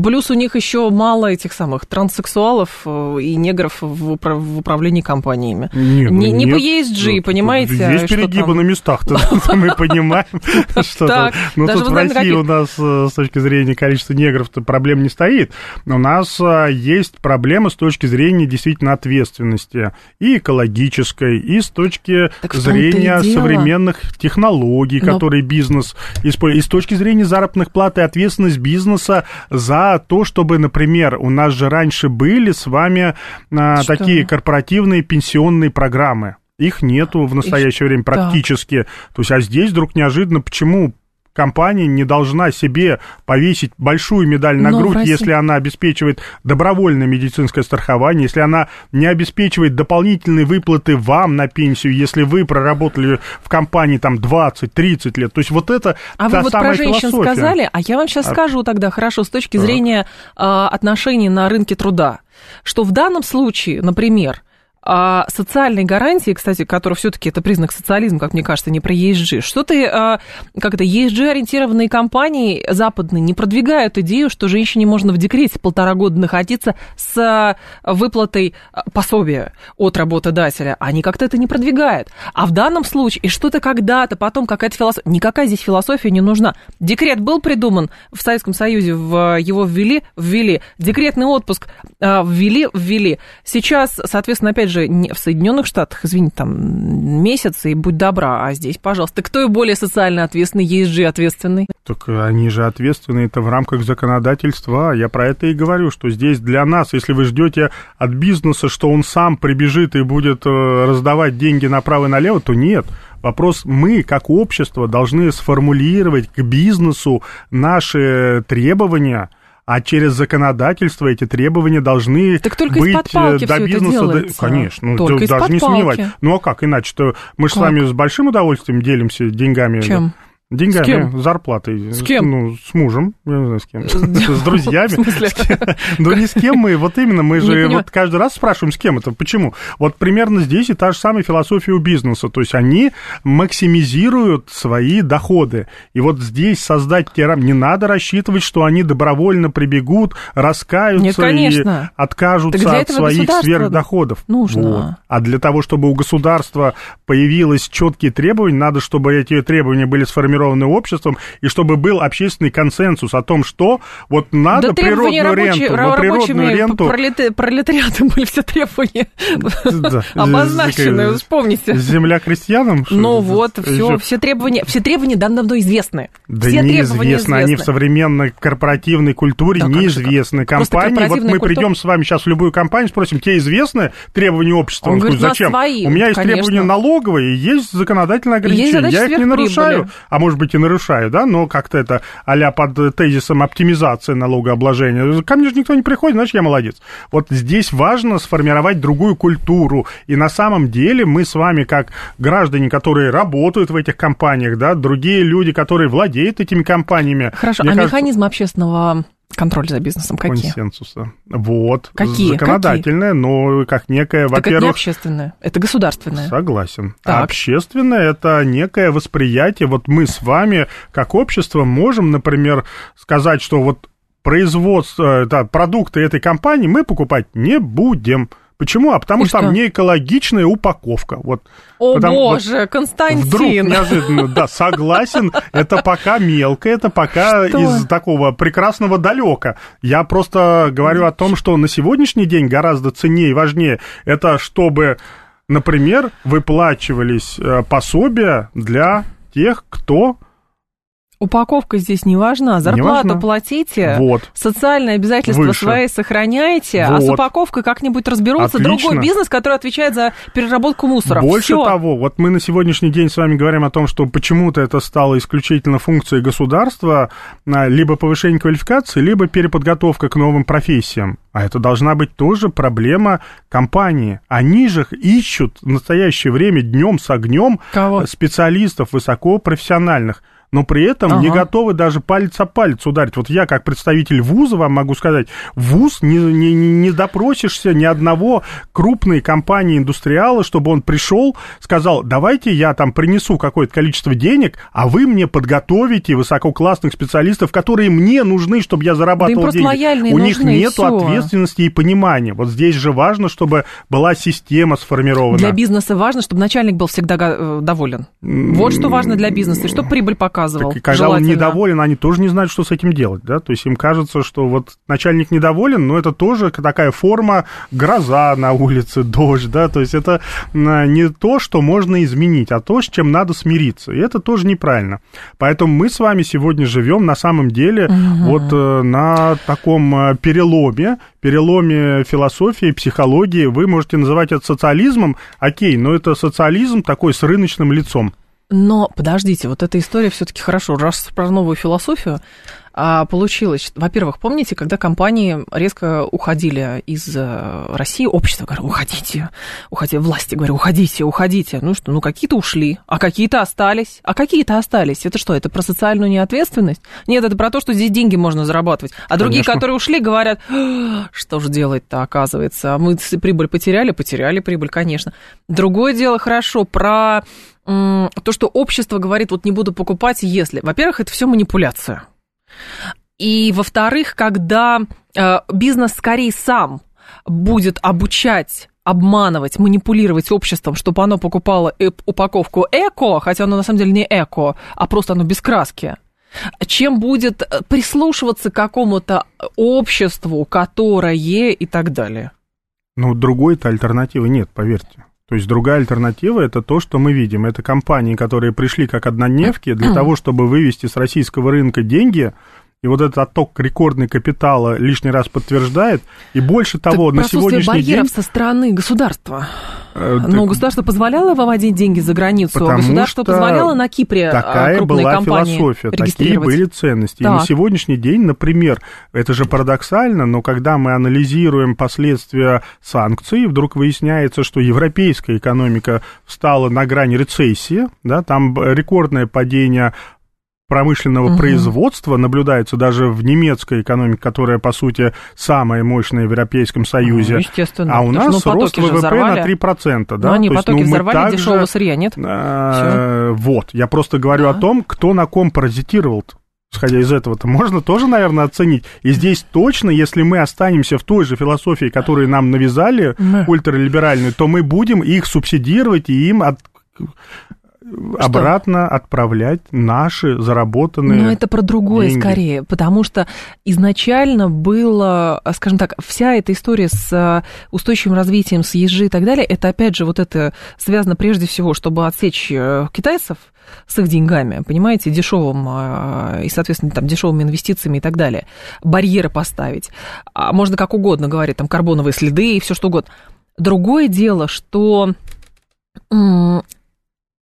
[0.03, 5.01] Плюс у них еще мало этих самых транссексуалов э, и негров в, упра- в управлении
[5.01, 5.69] компаниями.
[5.73, 6.87] Нет, Не- ну не по нет.
[6.87, 8.57] ESG, Ну, понимаете, Есть что перегибы там?
[8.57, 9.01] на местах,
[9.55, 10.25] мы понимаем,
[10.81, 14.61] что Так, тут- ну тут в России у нас э, с точки зрения количества негров-то
[14.61, 15.51] проблем не стоит.
[15.85, 22.29] У нас э, есть проблема с точки зрения действительно ответственности и экологической, и с точки
[22.53, 28.57] зрения современных технологий, Но- которые бизнес использует, и с точки зрения заработных плат и ответственность
[28.59, 33.15] бизнеса за то, чтобы, например, у нас же раньше были с вами
[33.51, 36.35] а, такие корпоративные пенсионные программы.
[36.57, 38.15] Их нету в настоящее время так.
[38.15, 38.85] практически.
[39.15, 40.93] То есть, а здесь вдруг неожиданно, почему
[41.33, 46.19] компания не должна себе повесить большую медаль на Но в грудь, России- если она обеспечивает
[46.43, 53.19] добровольное медицинское страхование, если она не обеспечивает дополнительные выплаты вам на пенсию, если вы проработали
[53.41, 55.33] в компании там 20-30 лет.
[55.33, 57.31] То есть вот это А вы вот про женщин философия.
[57.33, 61.47] сказали, а я вам сейчас А- скажу тогда, хорошо, с точки зрения а, отношений на
[61.49, 62.19] рынке труда,
[62.63, 64.41] что в данном случае, например,
[64.91, 69.41] а, социальные гарантии, кстати, которые все-таки это признак социализма, как мне кажется, не про ESG.
[69.41, 70.19] Что-то, а,
[70.59, 76.19] как это, ESG-ориентированные компании западные не продвигают идею, что женщине можно в декрете полтора года
[76.19, 80.75] находиться с а, выплатой а, пособия от работодателя.
[80.79, 82.07] Они как-то это не продвигают.
[82.33, 86.55] А в данном случае, и что-то когда-то, потом какая-то философия, никакая здесь философия не нужна.
[86.79, 90.61] Декрет был придуман в Советском Союзе, в, его ввели, ввели.
[90.79, 91.67] Декретный отпуск
[91.99, 93.19] ввели, ввели.
[93.43, 98.53] Сейчас, соответственно, опять же, не- в Соединенных Штатах, извините, там месяц, и будь добра, а
[98.53, 101.67] здесь, пожалуйста, кто и более социально ответственный, ESG ответственный?
[101.85, 104.91] Так они же ответственны, это в рамках законодательства.
[104.91, 108.89] Я про это и говорю, что здесь для нас, если вы ждете от бизнеса, что
[108.89, 110.49] он сам прибежит и будет э,
[110.87, 112.85] раздавать деньги направо и налево, то нет.
[113.21, 119.29] Вопрос, мы, как общество, должны сформулировать к бизнесу наши требования,
[119.71, 123.71] а через законодательство эти требования должны Так только быть из-под палки э, до всё это
[123.73, 123.99] бизнеса.
[124.01, 124.39] до- делается.
[124.39, 125.97] Конечно, ну, Только да- из-под даже не сомневаюсь.
[125.99, 126.11] палки.
[126.21, 127.15] Ну а как иначе-то?
[127.37, 129.81] Мы же с вами с большим удовольствием делимся деньгами.
[129.81, 130.13] Чем?
[130.51, 131.21] Деньгами, С кем?
[131.21, 131.93] зарплатой.
[131.93, 132.31] С кем?
[132.31, 133.87] Ну, с мужем, я не знаю, с кем.
[133.89, 134.89] С друзьями.
[135.99, 138.97] Ну, не с кем мы, вот именно, мы же вот каждый раз спрашиваем, с кем
[138.97, 139.53] это, почему.
[139.77, 142.91] Вот примерно здесь и та же самая философия у бизнеса, то есть они
[143.23, 145.67] максимизируют свои доходы.
[145.93, 151.63] И вот здесь создать те рам- не надо рассчитывать, что они добровольно прибегут, раскаются и
[151.95, 154.23] откажутся от своих сверхдоходов.
[154.27, 154.97] нужно.
[155.07, 156.73] А для того, чтобы у государства
[157.05, 163.13] появились четкие требования, надо, чтобы эти требования были сформированы обществом, и чтобы был общественный консенсус
[163.13, 166.87] о том, что вот надо да природную рабочие- ренту, но природную ренту...
[166.89, 169.07] пролета- пролетариатом были все требования
[169.65, 170.03] Да.
[170.15, 171.75] обозначены, вспомните.
[171.75, 172.85] Земля крестьянам?
[172.89, 176.09] Ну вот, все, все требования, все требования давно известны.
[176.27, 180.45] Да все неизвестно, они в современной корпоративной культуре Да неизвестны.
[180.45, 184.53] Компании, вот мы культура- придем с вами сейчас в любую компанию, спросим, тебе известны требования
[184.53, 184.89] общества?
[184.89, 185.49] Он Он говорит, скажет, «У нас зачем?
[185.51, 185.85] свои».
[185.87, 186.43] У меня есть Конечно.
[186.43, 189.89] требования налоговые, есть законодательные ограничения, я их не нарушаю.
[190.09, 195.23] А может может быть, и нарушаю, да, но как-то это а под тезисом оптимизации налогообложения.
[195.23, 196.75] Ко мне же никто не приходит, значит, я молодец.
[197.11, 199.87] Вот здесь важно сформировать другую культуру.
[200.05, 201.87] И на самом деле мы с вами, как
[202.19, 207.31] граждане, которые работают в этих компаниях, да, другие люди, которые владеют этими компаниями.
[207.33, 207.85] Хорошо, а кажется...
[207.85, 210.43] механизм общественного контроль за бизнесом какие?
[210.43, 211.13] Консенсуса.
[211.27, 211.91] Вот.
[211.93, 212.33] Какие?
[212.33, 213.21] Законодательное, Какие?
[213.21, 214.57] но как некое, так во-первых...
[214.57, 216.27] это не общественное, это государственное.
[216.27, 216.95] Согласен.
[217.03, 217.21] Так.
[217.21, 219.67] А общественное– это некое восприятие.
[219.67, 222.65] Вот мы с вами, как общество, можем, например,
[222.95, 223.89] сказать, что вот
[224.23, 228.29] производство, да, продукты этой компании мы покупать не будем.
[228.59, 228.91] Почему?
[228.91, 231.17] А потому что, что там не экологичная упаковка.
[231.23, 231.43] Вот,
[231.79, 233.21] О потому, боже, вот Константин!
[233.21, 237.57] Вдруг неожиданно, да, согласен, это пока мелко, это пока что?
[237.57, 239.55] из такого прекрасного далека.
[239.81, 244.97] Я просто говорю о том, что на сегодняшний день гораздо ценнее и важнее это, чтобы,
[245.47, 250.17] например, выплачивались э, пособия для тех, кто
[251.21, 252.61] Упаковка здесь не важна.
[252.61, 253.19] Зарплату не важна.
[253.19, 254.31] платите, вот.
[254.33, 255.59] социальные обязательства Выше.
[255.59, 256.97] свои сохраняете, вот.
[256.97, 258.57] а с упаковкой как-нибудь разберутся.
[258.57, 258.77] Отлично.
[258.77, 261.19] Другой бизнес, который отвечает за переработку мусора.
[261.19, 261.65] Больше Всё.
[261.65, 265.17] того, вот мы на сегодняшний день с вами говорим о том, что почему-то это стало
[265.17, 267.09] исключительно функцией государства,
[267.45, 271.19] а, либо повышение квалификации, либо переподготовка к новым профессиям.
[271.33, 274.21] А это должна быть тоже проблема компании.
[274.29, 277.59] Они же ищут в настоящее время днем с огнем
[278.05, 281.21] специалистов высокопрофессиональных но при этом ага.
[281.21, 283.15] не готовы даже палец о палец ударить.
[283.17, 288.43] Вот я, как представитель вуза, вам могу сказать, вуз не, не, не допросишься ни одного
[288.71, 294.87] крупной компании индустриала, чтобы он пришел, сказал, давайте я там принесу какое-то количество денег, а
[294.87, 300.11] вы мне подготовите высококлассных специалистов, которые мне нужны, чтобы я зарабатывал да деньги.
[300.11, 302.33] У нужны, них нет ответственности и понимания.
[302.33, 305.37] Вот здесь же важно, чтобы была система сформирована.
[305.37, 308.07] Для бизнеса важно, чтобы начальник был всегда э, доволен.
[308.21, 310.73] Вот что важно для бизнеса, чтобы прибыль показывала показывал.
[310.73, 313.39] Так, когда он недоволен, они тоже не знают, что с этим делать, да?
[313.39, 318.53] То есть им кажется, что вот начальник недоволен, но это тоже такая форма гроза на
[318.53, 319.67] улице, дождь, да?
[319.67, 320.21] То есть это
[320.53, 323.91] не то, что можно изменить, а то, с чем надо смириться.
[323.91, 324.99] И это тоже неправильно.
[325.37, 328.31] Поэтому мы с вами сегодня живем на самом деле угу.
[328.31, 333.45] вот э, на таком э, переломе, переломе философии, психологии.
[333.45, 338.13] Вы можете называть это социализмом, окей, но это социализм такой с рыночным лицом.
[338.49, 340.75] Но подождите, вот эта история все-таки хорошо.
[340.75, 342.19] Раз про новую философию
[343.05, 343.71] получилось.
[343.75, 349.29] Во-первых, помните, когда компании резко уходили из э, России, общество говорит, уходите,
[349.69, 351.59] уходите, власти говорят, уходите, уходите.
[351.61, 355.05] Ну что, ну какие-то ушли, а какие-то остались, а какие-то остались.
[355.05, 356.81] Это что, это про социальную неответственность?
[357.07, 358.93] Нет, это про то, что здесь деньги можно зарабатывать.
[359.07, 359.53] А другие, Конечно.
[359.53, 360.39] которые ушли, говорят,
[361.11, 362.75] что же делать-то, оказывается.
[362.75, 365.13] А мы прибыль потеряли, потеряли прибыль, конечно.
[365.47, 367.23] Другое дело, хорошо, про
[367.65, 370.59] то, что общество говорит, вот не буду покупать, если.
[370.61, 372.07] Во-первых, это все манипуляция.
[373.17, 374.79] И, во-вторых, когда
[375.15, 376.81] э, бизнес скорее сам
[377.25, 383.91] будет обучать обманывать, манипулировать обществом, чтобы оно покупало упаковку эко, хотя оно на самом деле
[383.91, 385.95] не эко, а просто оно без краски,
[386.65, 392.31] чем будет э, прислушиваться к какому-то обществу, которое и так далее.
[392.95, 395.05] Ну, другой-то альтернативы нет, поверьте.
[395.29, 397.45] То есть другая альтернатива это то, что мы видим.
[397.45, 402.33] Это компании, которые пришли как однодневки для того, чтобы вывести с российского рынка деньги,
[402.81, 406.01] и вот этот отток рекордный капитала лишний раз подтверждает.
[406.33, 408.15] И больше того, так на сегодняшний барьеров день...
[408.15, 409.49] со стороны государства.
[409.95, 414.81] Э, Но государство позволяло выводить деньги за границу, а государство позволяло на Кипре а, такая
[414.81, 417.21] была философия, такие были ценности.
[417.21, 417.33] Так.
[417.33, 418.79] И на сегодняшний день, например,
[419.11, 426.69] это же парадоксально, но когда мы анализируем последствия санкций, вдруг выясняется, что европейская экономика встала
[426.69, 429.93] на грани рецессии, да, там рекордное падение
[430.69, 431.37] промышленного угу.
[431.37, 437.33] производства наблюдается даже в немецкой экономике, которая, по сути, самая мощная в Европейском Союзе.
[437.33, 437.93] Ну, естественно.
[437.93, 439.41] А у нас ну, рост ВВП взорвали.
[439.41, 440.05] на 3%.
[440.17, 440.29] Да?
[440.29, 442.13] Но они То потоки есть, ну, взорвали, также, дешевого сырья нет.
[442.15, 446.35] Э, вот, я просто говорю о том, кто на ком паразитировал -то.
[446.71, 448.85] Исходя из этого-то можно тоже, наверное, оценить.
[449.01, 453.43] И здесь точно, если мы останемся в той же философии, которую нам навязали, да.
[453.47, 456.59] ультралиберальную, то мы будем их субсидировать и им от
[458.19, 461.21] обратно отправлять наши заработанные.
[461.21, 462.19] Но это про другое деньги.
[462.19, 463.27] скорее, потому что
[463.65, 469.23] изначально было, скажем так, вся эта история с э, устойчивым развитием, с ежи и так
[469.25, 473.37] далее, это опять же вот это связано прежде всего, чтобы отсечь э, китайцев
[473.87, 478.45] с их деньгами, понимаете, дешевым э, и, соответственно, там дешевыми инвестициями и так далее,
[478.83, 479.89] барьеры поставить.
[480.33, 483.11] А можно как угодно говорить, там карбоновые следы и все что угодно.
[483.57, 485.13] Другое дело, что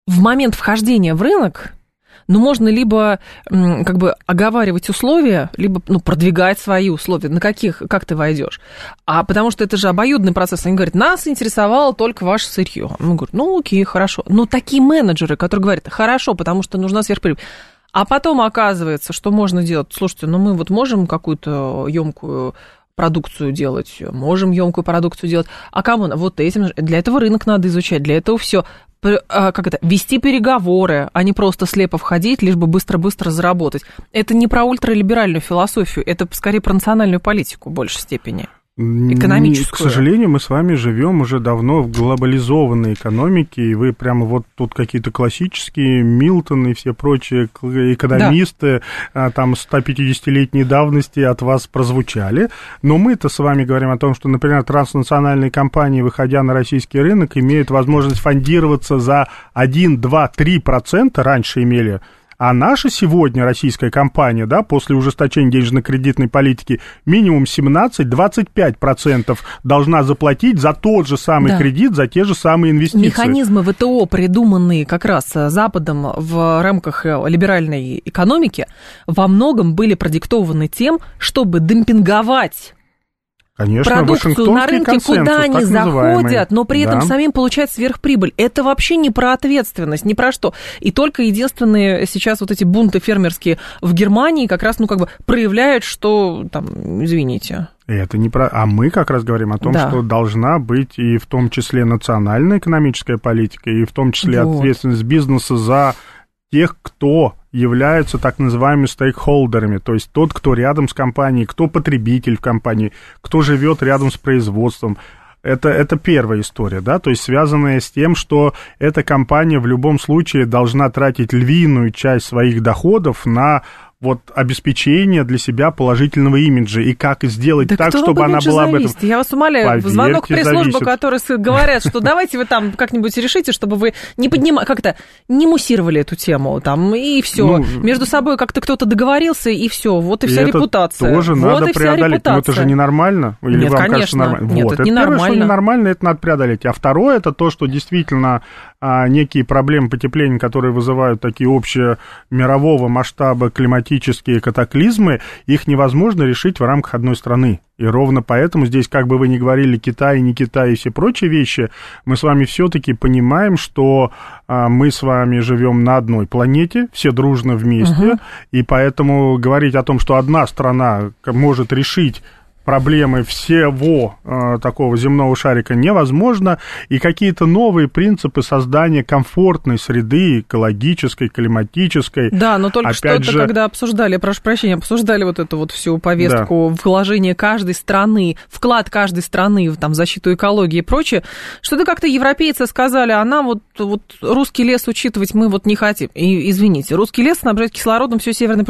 [0.06, 1.72] в момент вхождения в рынок
[2.28, 8.04] но можно либо как бы оговаривать условия, либо ну, продвигать свои условия, на каких, как
[8.04, 8.60] ты войдешь.
[9.06, 10.64] А потому что это же обоюдный процесс.
[10.66, 12.90] Они говорят, нас интересовало только ваше сырье.
[12.98, 14.22] Мы говорим, ну окей, хорошо.
[14.26, 17.40] Но такие менеджеры, которые говорят, хорошо, потому что нужна сверхприбыль.
[17.92, 19.88] А потом оказывается, что можно делать.
[19.90, 22.54] Слушайте, ну мы вот можем какую-то емкую
[22.94, 25.46] продукцию делать, можем емкую продукцию делать.
[25.70, 26.08] А кому?
[26.16, 26.68] Вот этим.
[26.76, 28.64] Для этого рынок надо изучать, для этого все.
[29.02, 29.78] А, как это?
[29.82, 33.82] Вести переговоры, а не просто слепо входить, лишь бы быстро-быстро заработать.
[34.12, 39.76] Это не про ультралиберальную философию, это скорее про национальную политику в большей степени экономическую.
[39.88, 44.46] К сожалению, мы с вами живем уже давно в глобализованной экономике, и вы прямо вот
[44.54, 48.80] тут какие-то классические Милтон и все прочие экономисты
[49.12, 49.30] да.
[49.30, 52.48] там 150-летней давности от вас прозвучали.
[52.80, 57.36] Но мы-то с вами говорим о том, что, например, транснациональные компании, выходя на российский рынок,
[57.36, 62.00] имеют возможность фондироваться за 1, 2, 3 процента, раньше имели
[62.44, 70.72] а наша сегодня российская компания, да, после ужесточения денежно-кредитной политики, минимум 17-25% должна заплатить за
[70.72, 71.58] тот же самый да.
[71.58, 73.06] кредит, за те же самые инвестиции.
[73.06, 78.66] Механизмы ВТО, придуманные как раз Западом в рамках либеральной экономики,
[79.06, 82.74] во многом были продиктованы тем, чтобы демпинговать
[83.54, 87.06] Конечно, продукцию на рынке, куда они заходят, но при этом да.
[87.06, 88.32] самим получают сверхприбыль.
[88.38, 90.54] Это вообще не про ответственность, не про что.
[90.80, 95.08] И только единственные сейчас вот эти бунты фермерские в Германии как раз, ну, как бы
[95.26, 97.68] проявляют, что там, извините.
[97.86, 98.48] Это не про...
[98.50, 99.90] А мы как раз говорим о том, да.
[99.90, 104.58] что должна быть и в том числе национальная экономическая политика, и в том числе вот.
[104.58, 105.94] ответственность бизнеса за
[106.52, 112.36] тех, кто являются так называемыми стейкхолдерами, то есть тот, кто рядом с компанией, кто потребитель
[112.36, 114.98] в компании, кто живет рядом с производством.
[115.42, 119.98] Это, это первая история, да, то есть связанная с тем, что эта компания в любом
[119.98, 123.62] случае должна тратить львиную часть своих доходов на
[124.02, 128.90] вот обеспечение для себя положительного имиджа и как сделать да так, чтобы она была зависит?
[128.90, 129.08] об этом.
[129.08, 133.76] Я вас умоляю, Поверьте, звонок пресс-службы, которые говорят, что давайте вы там как-нибудь решите, чтобы
[133.76, 134.96] вы не поднимали, как-то
[135.28, 137.46] не муссировали эту тему там, и все.
[137.46, 140.00] Ну, Между собой как-то кто-то договорился, и все.
[140.00, 141.06] Вот и вся и репутация.
[141.06, 142.24] Это тоже вот надо преодолеть.
[142.24, 143.38] Но это же ненормально.
[143.42, 143.98] Или Нет, вам конечно.
[143.98, 144.52] кажется нормально?
[144.52, 144.72] Нет, вот.
[144.72, 145.16] это, это ненормально.
[145.16, 146.66] Первое, что ненормально, это надо преодолеть.
[146.66, 148.42] А второе, это то, что действительно
[148.84, 151.98] а, некие проблемы потепления, которые вызывают такие общие
[152.30, 157.60] мирового масштаба климатические катаклизмы, их невозможно решить в рамках одной страны.
[157.78, 161.30] И ровно поэтому здесь, как бы вы ни говорили, Китай, не Китай и все прочие
[161.30, 161.70] вещи,
[162.04, 164.10] мы с вами все-таки понимаем, что
[164.48, 168.18] а, мы с вами живем на одной планете, все дружно вместе, угу.
[168.50, 172.20] и поэтому говорить о том, что одна страна может решить
[172.64, 176.58] проблемы всего э, такого земного шарика невозможно,
[176.88, 182.30] и какие-то новые принципы создания комфортной среды, экологической, климатической.
[182.30, 183.38] Да, но только что-то, же...
[183.38, 186.82] когда обсуждали, прошу прощения, обсуждали вот эту вот всю повестку да.
[186.84, 191.22] вложения каждой страны, вклад каждой страны в там, защиту экологии и прочее,
[191.60, 196.10] что-то как-то европейцы сказали, а нам вот, вот русский лес учитывать мы вот не хотим.
[196.14, 198.64] И, извините, русский лес снабжает кислородом все северное.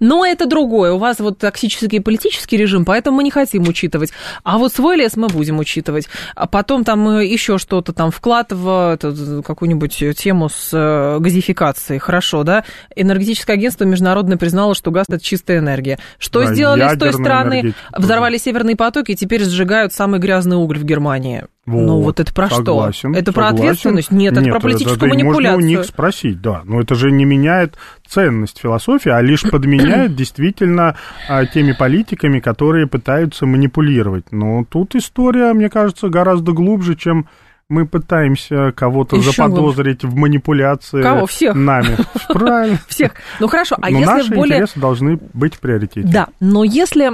[0.00, 4.12] Но это другое, у вас вот токсический политический режим, поэтому мы не не хотим учитывать.
[4.42, 6.08] А вот свой лес мы будем учитывать.
[6.34, 8.98] А потом там э, еще что-то там вклад в
[9.46, 12.00] какую-нибудь тему с э, газификацией.
[12.00, 12.64] Хорошо, да?
[12.96, 15.98] Энергетическое агентство международное признало, что газ это чистая энергия.
[16.18, 17.74] Что да, сделали с той стороны?
[17.96, 21.44] Взорвали северные потоки и теперь сжигают самый грязный уголь в Германии.
[21.70, 23.20] Вот, ну вот это про согласен, что?
[23.20, 23.56] Это согласен.
[23.56, 24.10] про ответственность?
[24.10, 25.54] Нет, Нет, это про политическую это, это манипуляцию.
[25.54, 26.62] Можно у них спросить, да.
[26.64, 30.96] Но это же не меняет ценность философии, а лишь подменяет действительно
[31.28, 34.32] а, теми политиками, которые пытаются манипулировать.
[34.32, 37.28] Но тут история, мне кажется, гораздо глубже, чем
[37.70, 40.16] мы пытаемся кого-то Еще заподозрить глубже.
[40.16, 41.26] в манипуляции Кого?
[41.26, 41.54] Всех?
[41.54, 41.96] нами.
[42.28, 42.78] Правильно.
[42.88, 43.12] Всех.
[43.38, 44.56] Ну хорошо, а но если наши более...
[44.56, 46.08] интересы должны быть в приоритете.
[46.08, 47.12] Да, но если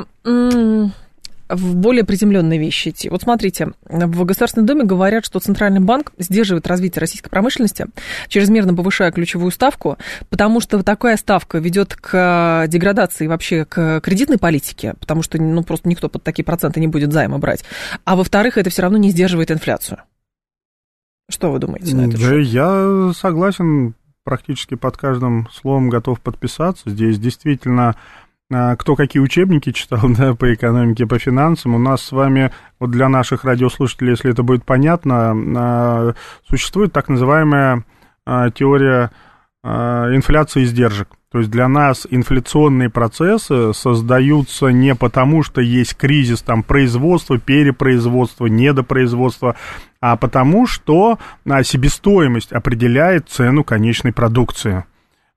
[1.48, 3.08] в более приземленные вещи идти.
[3.08, 7.86] Вот смотрите, в Государственной Думе говорят, что Центральный банк сдерживает развитие российской промышленности,
[8.28, 14.94] чрезмерно повышая ключевую ставку, потому что такая ставка ведет к деградации вообще к кредитной политике,
[14.98, 17.64] потому что ну, просто никто под такие проценты не будет займа брать.
[18.04, 20.00] А во-вторых, это все равно не сдерживает инфляцию.
[21.28, 22.18] Что вы думаете на это?
[22.18, 23.94] Да, я согласен,
[24.24, 26.90] практически под каждым словом готов подписаться.
[26.90, 27.96] Здесь действительно
[28.48, 31.74] кто какие учебники читал да, по экономике, по финансам.
[31.74, 36.14] У нас с вами, вот для наших радиослушателей, если это будет понятно, а,
[36.48, 37.84] существует так называемая
[38.24, 39.10] а, теория
[39.64, 41.08] инфляции издержек.
[41.32, 48.46] То есть для нас инфляционные процессы создаются не потому, что есть кризис там производства, перепроизводства,
[48.46, 49.56] недопроизводства,
[50.00, 51.18] а потому что
[51.64, 54.84] себестоимость определяет цену конечной продукции.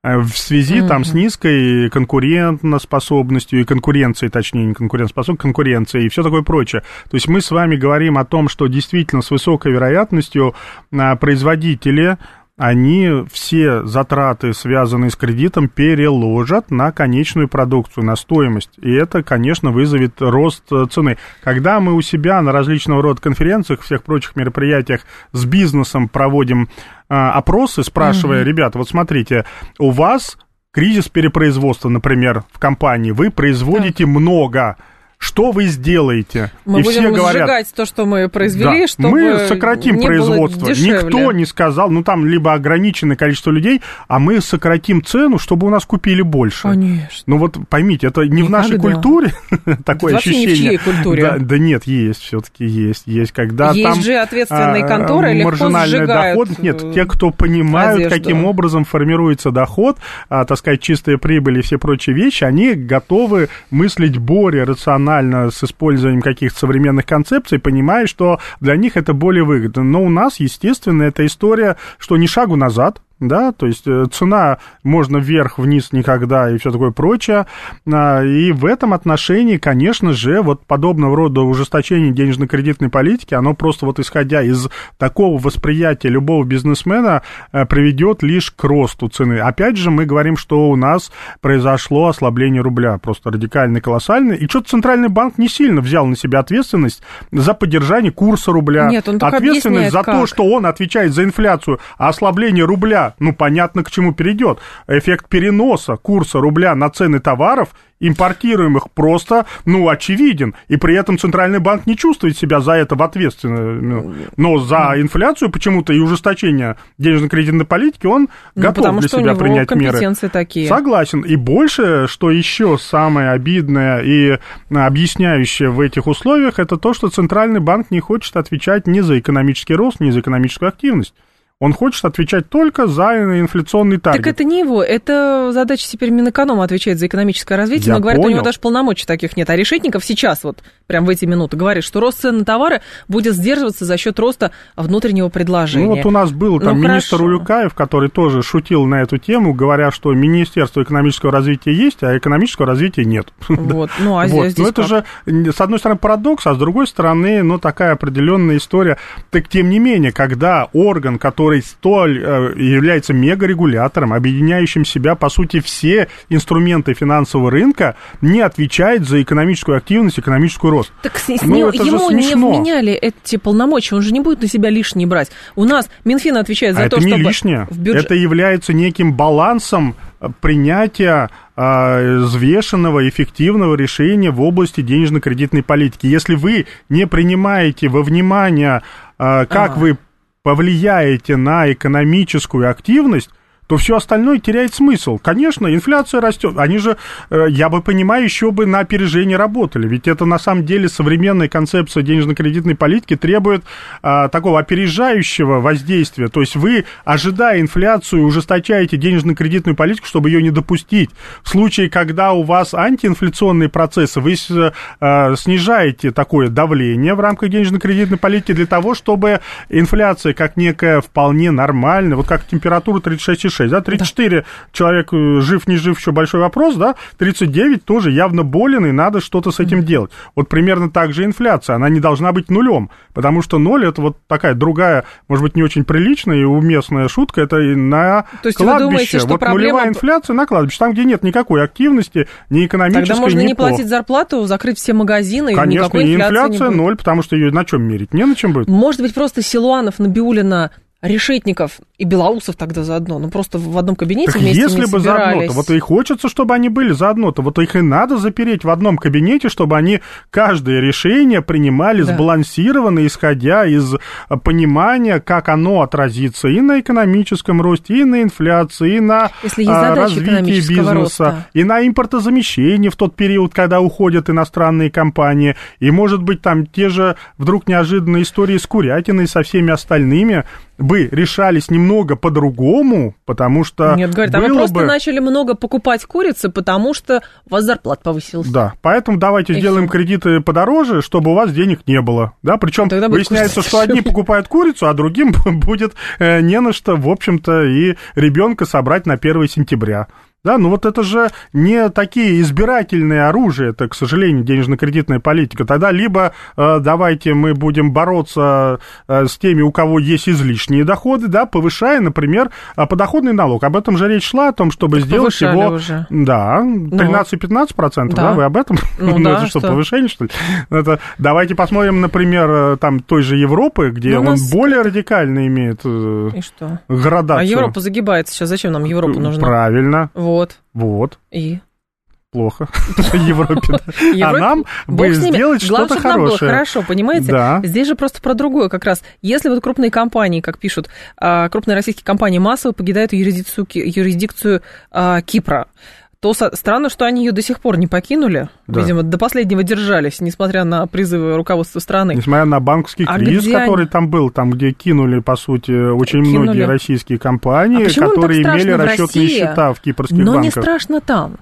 [0.03, 6.23] Э, в связи там с низкой конкурентоспособностью и конкуренцией, точнее, не конкурентоспособностью, конкуренцией и все
[6.23, 6.83] такое прочее.
[7.09, 10.55] То есть мы с вами говорим о том, что действительно с высокой вероятностью
[10.91, 12.17] а, производители
[12.59, 18.71] они все затраты, связанные с кредитом, переложат на конечную продукцию, на стоимость.
[18.81, 21.17] И это, конечно, вызовет рост цены.
[21.41, 26.98] Когда мы у себя на различного рода конференциях, всех прочих мероприятиях с бизнесом проводим а,
[27.09, 28.47] опросы, спрашивая, угу.
[28.47, 29.45] ребята, вот смотрите,
[29.79, 30.37] у вас
[30.71, 34.07] кризис перепроизводства, например, в компании, вы производите так.
[34.07, 34.77] много
[35.19, 36.49] что вы сделаете?
[36.63, 40.05] Мы и будем все говорят, сжигать то, что мы произвели, да, чтобы мы сократим не
[40.05, 40.65] производство.
[40.67, 45.67] Было Никто не сказал, ну там либо ограниченное количество людей, а мы сократим цену, чтобы
[45.67, 46.63] у нас купили больше.
[46.63, 47.23] Конечно.
[47.27, 48.47] Ну вот поймите, это не Никогда.
[48.47, 49.33] в нашей культуре
[49.85, 50.47] такое ощущение.
[50.47, 51.21] Не в чьей культуре.
[51.21, 55.49] Да, да нет, есть все-таки есть, есть когда есть там же ответственные а, конторы легко
[55.49, 56.59] маржинальный доход.
[56.59, 58.15] Нет, те, кто понимают, одежду.
[58.15, 59.97] каким образом формируется доход,
[60.29, 65.08] а, так сказать, чистая прибыль и все прочие вещи, они готовы мыслить более рационально
[65.51, 69.83] с использованием использованием каких-то современных концепций, понимая, что для них это более выгодно.
[69.83, 74.59] Но у нас, естественно, эта история, что ни шагу назад, да, то есть э, цена
[74.83, 77.47] можно вверх, вниз никогда и все такое прочее.
[77.91, 83.85] А, и в этом отношении, конечно же, вот подобного рода ужесточение денежно-кредитной политики, оно просто
[83.85, 89.39] вот исходя из такого восприятия любого бизнесмена э, приведет лишь к росту цены.
[89.39, 91.11] Опять же, мы говорим, что у нас
[91.41, 96.39] произошло ослабление рубля, просто радикально колоссальное, и что-то Центральный банк не сильно взял на себя
[96.39, 97.01] ответственность
[97.31, 98.87] за поддержание курса рубля.
[98.87, 100.15] Нет, он ответственность за как.
[100.15, 104.59] то, что он отвечает за инфляцию, а ослабление рубля ну, понятно, к чему перейдет.
[104.87, 110.55] Эффект переноса курса рубля на цены товаров импортируемых просто, ну, очевиден.
[110.67, 114.29] И при этом Центральный банк не чувствует себя за это в ответственности.
[114.37, 119.31] Но за инфляцию почему-то и ужесточение денежно-кредитной политики он ну, готов потому для что себя
[119.31, 120.15] у него принять меры.
[120.29, 120.67] такие.
[120.67, 121.21] Согласен.
[121.21, 124.39] И больше, что еще самое обидное и
[124.69, 129.75] объясняющее в этих условиях, это то, что Центральный банк не хочет отвечать ни за экономический
[129.75, 131.13] рост, ни за экономическую активность.
[131.61, 134.23] Он хочет отвечать только за инфляционный таргет.
[134.23, 138.21] Так это не его, это задача теперь Минэконома отвечает за экономическое развитие, Я но говорят,
[138.21, 138.29] понял.
[138.29, 139.49] у него даже полномочий таких нет.
[139.49, 142.79] А Решетников сейчас, вот прям в эти минуты, говорит, что рост цен на товары
[143.09, 145.85] будет сдерживаться за счет роста внутреннего предложения.
[145.85, 147.25] Ну вот у нас был там ну, министр хорошо.
[147.25, 152.67] Улюкаев, который тоже шутил на эту тему, говоря, что Министерство экономического развития есть, а экономического
[152.67, 153.33] развития нет.
[153.49, 154.47] Вот, ну а вот.
[154.47, 154.87] здесь Но это как?
[154.87, 158.97] же, с одной стороны, парадокс, а с другой стороны, ну, такая определенная история.
[159.29, 165.29] Так, тем не менее, когда орган, который столь э, является мегарегулятором, объединяющим в себя, по
[165.29, 170.91] сути, все инструменты финансового рынка, не отвечает за экономическую активность, экономический рост.
[171.01, 172.49] Так с- Ну, не- это же ему не смешно.
[172.51, 175.31] вменяли эти полномочия, он же не будет на себя лишние брать.
[175.55, 177.67] У нас Минфин отвечает за а то, это не чтобы лишнее.
[177.69, 178.05] в бюджет...
[178.05, 186.07] Это является неким балансом э, принятия э, взвешенного, эффективного решения в области денежно-кредитной политики.
[186.07, 188.81] Если вы не принимаете во внимание,
[189.17, 189.79] э, как Ага.
[189.79, 189.97] вы
[190.49, 193.29] повлияете на экономическую активность,
[193.69, 195.19] то все остальное теряет смысл.
[195.19, 196.57] Конечно, инфляция растет.
[196.57, 196.97] Они же,
[197.29, 199.87] э, я бы понимаю, еще бы на опережение работали.
[199.87, 203.63] Ведь это на самом деле современная концепция денежно-кредитной политики требует
[204.01, 206.29] а, такого опережающего воздействия.
[206.29, 211.11] То есть вы, ожидая инфляцию, ужесточаете денежно-кредитную политику, чтобы ее не допустить.
[211.43, 214.33] В случае, когда у вас антиинфляционные процессы, вы
[214.99, 221.51] а, снижаете такое давление в рамках денежно-кредитной политики для того, чтобы инфляция как некая вполне
[221.51, 226.75] нормальная, вот как температура 36,6, да, 34 человек э, жив, не жив, еще большой вопрос,
[226.75, 230.11] да, 39 тоже явно болен, и надо что-то с этим делать.
[230.35, 234.17] Вот примерно так же инфляция, она не должна быть нулем, потому что ноль это вот
[234.27, 238.59] такая другая, может быть, не очень приличная и уместная шутка, это и на То есть
[238.59, 238.89] вы кладбище.
[238.89, 243.07] думаете, что вот проблема- нулевая инфляция на кладбище, там, где нет никакой активности, ни экономической,
[243.07, 243.69] Тогда можно ни не плохо.
[243.71, 246.77] платить зарплату, закрыть все магазины, и Конечно, никакой и инфляции инфляция не будет.
[246.77, 248.13] ноль, потому что ее на чем мерить?
[248.13, 248.67] Не на чем будет.
[248.67, 250.71] Может быть, просто Силуанов, Набиулина,
[251.01, 254.99] Решетников и Белоусов тогда заодно, ну просто в одном кабинете Так вместе если не бы
[254.99, 255.05] собирались.
[255.47, 258.97] заодно-то, вот и хочется, чтобы они были заодно-то, вот их и надо запереть в одном
[258.97, 262.13] кабинете, чтобы они каждое решение принимали Да.
[262.13, 263.95] сбалансированно, исходя из
[264.27, 269.61] а, понимания, как оно отразится и на экономическом росте, и на инфляции, и на Если
[269.63, 271.47] есть а, задача развитии бизнеса, роста.
[271.53, 276.89] и на импортозамещение в тот период, когда уходят иностранные компании, и, может быть, там те
[276.89, 280.43] же вдруг неожиданные истории с курятиной, со всеми остальными,
[280.79, 284.85] бы решались немного по-другому, потому что Нет, говорит, а вы просто бы...
[284.85, 288.47] начали много покупать курицы, потому что у вас зарплата повысилась.
[288.47, 292.33] Да, поэтому давайте И сделаем кредиты подороже, чтобы у вас денег не было.
[292.41, 296.73] Да, причем Ну, тогда выясняется, что одни покупают курицу, а другим будет э, не на
[296.73, 300.07] что, в общем-то, и ребенка собрать на 1 сентября.
[300.43, 305.65] Да, ну вот это же не такие избирательные оружия, это, к сожалению, денежно-кредитная политика.
[305.65, 308.79] Тогда либо э, давайте мы будем бороться
[309.09, 313.65] э, с теми, у кого есть излишние доходы, да, повышая, например, э, подоходный налог.
[313.65, 315.75] Об этом же речь шла, о том, чтобы сделать повышали его...
[315.75, 316.07] уже.
[316.09, 318.29] Да, 13-15 процентов, да.
[318.29, 318.33] Да.
[318.33, 318.77] вы об этом?
[318.97, 319.67] Ну да, это что, что?
[319.67, 320.29] повышение, что ли?
[320.69, 324.83] Это, давайте посмотрим, например, э, там той же Европы, где Ну, у он нас- более
[324.83, 326.79] радикально имеет э, И что?
[326.87, 327.39] градацию.
[327.39, 328.47] А Европа загибается сейчас.
[328.47, 329.45] Зачем нам Европа нужна?
[329.45, 330.28] Правильно, Вот.
[330.73, 331.19] Вот.
[331.31, 331.59] И?
[332.31, 332.67] Плохо.
[333.13, 333.59] Европе.
[333.69, 333.79] да.
[333.99, 336.51] А Европе- нам бы сделать что-то хорошее.
[336.51, 337.31] хорошо, понимаете?
[337.31, 337.59] Да.
[337.63, 339.01] Здесь же просто про другое как раз.
[339.23, 344.61] Если вот крупные компании, как пишут, а, крупные российские компании массово покидают юрисдикцию, юрисдикцию
[344.91, 345.67] а, Кипра,
[346.21, 348.49] то странно, что они ее до сих пор не покинули.
[348.67, 348.81] Да.
[348.81, 352.13] Видимо, до последнего держались, несмотря на призывы руководства страны.
[352.15, 353.89] Несмотря на банковский А кризис, который они?
[353.89, 356.37] там был, там, где кинули, по сути, очень Кинули.
[356.43, 359.27] многие российские компании, А которые имели расчетные России?
[359.29, 360.63] счета в кипрских Но не банках.
[360.63, 361.37] страшно там.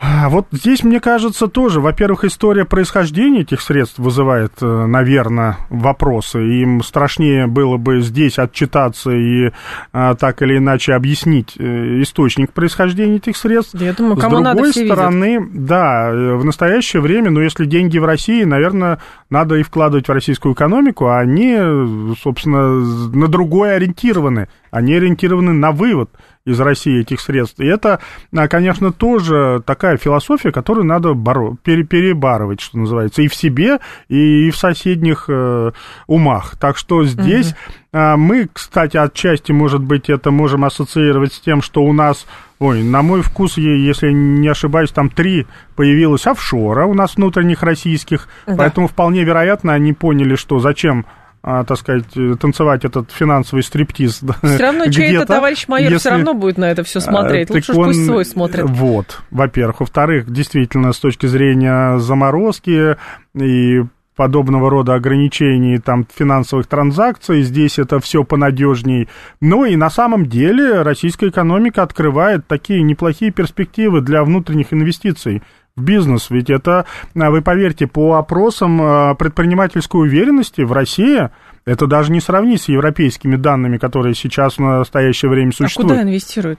[0.00, 6.38] А, Вот здесь, мне кажется, тоже, во-первых, история происхождения этих средств вызывает, э, наверное, вопросы.
[6.38, 9.50] Им страшнее было бы здесь отчитаться и
[9.92, 13.74] а, так или иначе объяснить э, источник происхождения этих средств.
[13.74, 14.96] Я думаю, С кому другой надо, все видят.
[14.96, 20.06] стороны, да, э, в настоящее время, но если деньги в России, наверное, надо и вкладывать
[20.06, 24.48] в российскую экономику, а они, э, собственно, на другое ориентированы.
[24.70, 26.10] Они ориентированы на вывод
[26.48, 27.60] из России этих средств.
[27.60, 28.00] И это,
[28.34, 33.78] а, конечно, тоже такая философия, которую надо боро- пере- перебарывать, что называется, и в себе,
[34.08, 35.72] и в соседних э,
[36.06, 36.56] умах.
[36.58, 37.54] Так что здесь
[37.92, 42.26] а, мы, кстати, отчасти, может быть, это можем ассоциировать с тем, что у нас
[42.60, 45.46] Ой, на мой вкус, если не ошибаюсь, там три
[45.76, 48.56] появилось офшора у нас внутренних российских, Да.
[48.56, 51.06] поэтому вполне вероятно они поняли, что зачем
[51.42, 54.22] а, так сказать, э, танцевать этот финансовый стриптиз.
[54.42, 57.50] Все равно чей-то товарищ майор если- все равно будет на это все смотреть.
[57.50, 58.64] а, Лучше так уж пусть он- свой смотрит.
[58.68, 59.80] Вот, во-первых.
[59.80, 62.96] Во-вторых, действительно, с точки зрения заморозки
[63.34, 63.82] и
[64.16, 69.08] подобного рода ограничений там финансовых транзакций, здесь это все понадежней.
[69.40, 75.44] Но и на самом деле российская экономика открывает такие неплохие перспективы для внутренних инвестиций
[75.78, 76.28] в бизнес.
[76.30, 76.84] Ведь это,
[77.16, 81.30] а, вы поверьте, по опросам а, предпринимательской уверенности в России
[81.64, 85.90] это даже не сравнить с европейскими данными, которые сейчас в настоящее время А существуют.
[85.90, 86.58] куда инвестируют?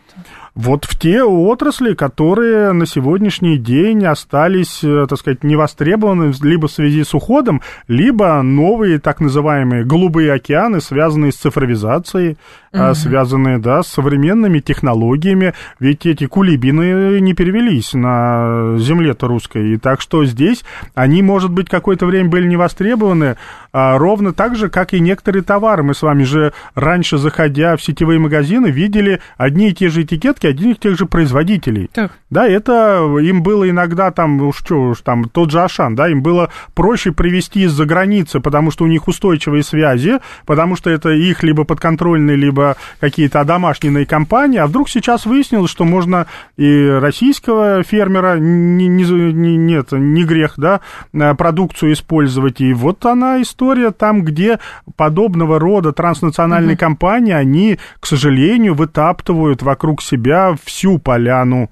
[0.62, 6.72] Вот в те отрасли, которые на сегодняшний день остались, э, так сказать, невостребованы либо в
[6.72, 12.36] связи с уходом, либо новые так называемые голубые океаны, связанные с цифровизацией,
[12.72, 15.54] а, связанные, да, с современными технологиями.
[15.80, 19.74] Ведь эти кулибины не перевелись на земле-то русской.
[19.74, 23.38] И так что здесь они, может быть, какое-то время были не востребованы,
[23.72, 25.84] а, ровно так же, как и некоторые товары.
[25.84, 30.46] Мы с вами же раньше, заходя в сетевые магазины, видели одни и те же этикетки
[30.50, 31.90] одних и тех же производителей.
[31.94, 32.12] Так.
[32.30, 36.22] Да, это им было иногда там, уж что уж там, тот же Ашан, да, им
[36.22, 41.42] было проще привезти из-за границы, потому что у них устойчивые связи, потому что это их
[41.44, 46.28] либо подконтрольные, либо какие-то одомашненные компании, а вдруг сейчас выяснилось, что можно
[46.58, 50.82] и российского фермера, не, не, не, нет, не грех, да,
[51.14, 54.60] э, продукцию использовать, и вот она история там, где
[54.96, 60.29] подобного рода транснациональные компании, они, к сожалению, вытаптывают вокруг себя
[60.66, 61.70] всю поляну.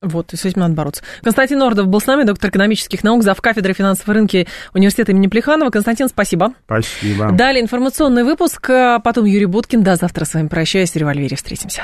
[0.00, 1.02] Вот, и с этим надо бороться.
[1.22, 3.40] Константин Ордов был с нами, доктор экономических наук, зав.
[3.40, 5.70] кафедры финансовой рынки университета имени Плеханова.
[5.70, 6.52] Константин, спасибо.
[6.66, 7.32] Спасибо.
[7.32, 9.82] Далее информационный выпуск, а потом Юрий Буткин.
[9.82, 10.92] До завтра с вами прощаюсь.
[10.92, 11.82] В револьвере встретимся.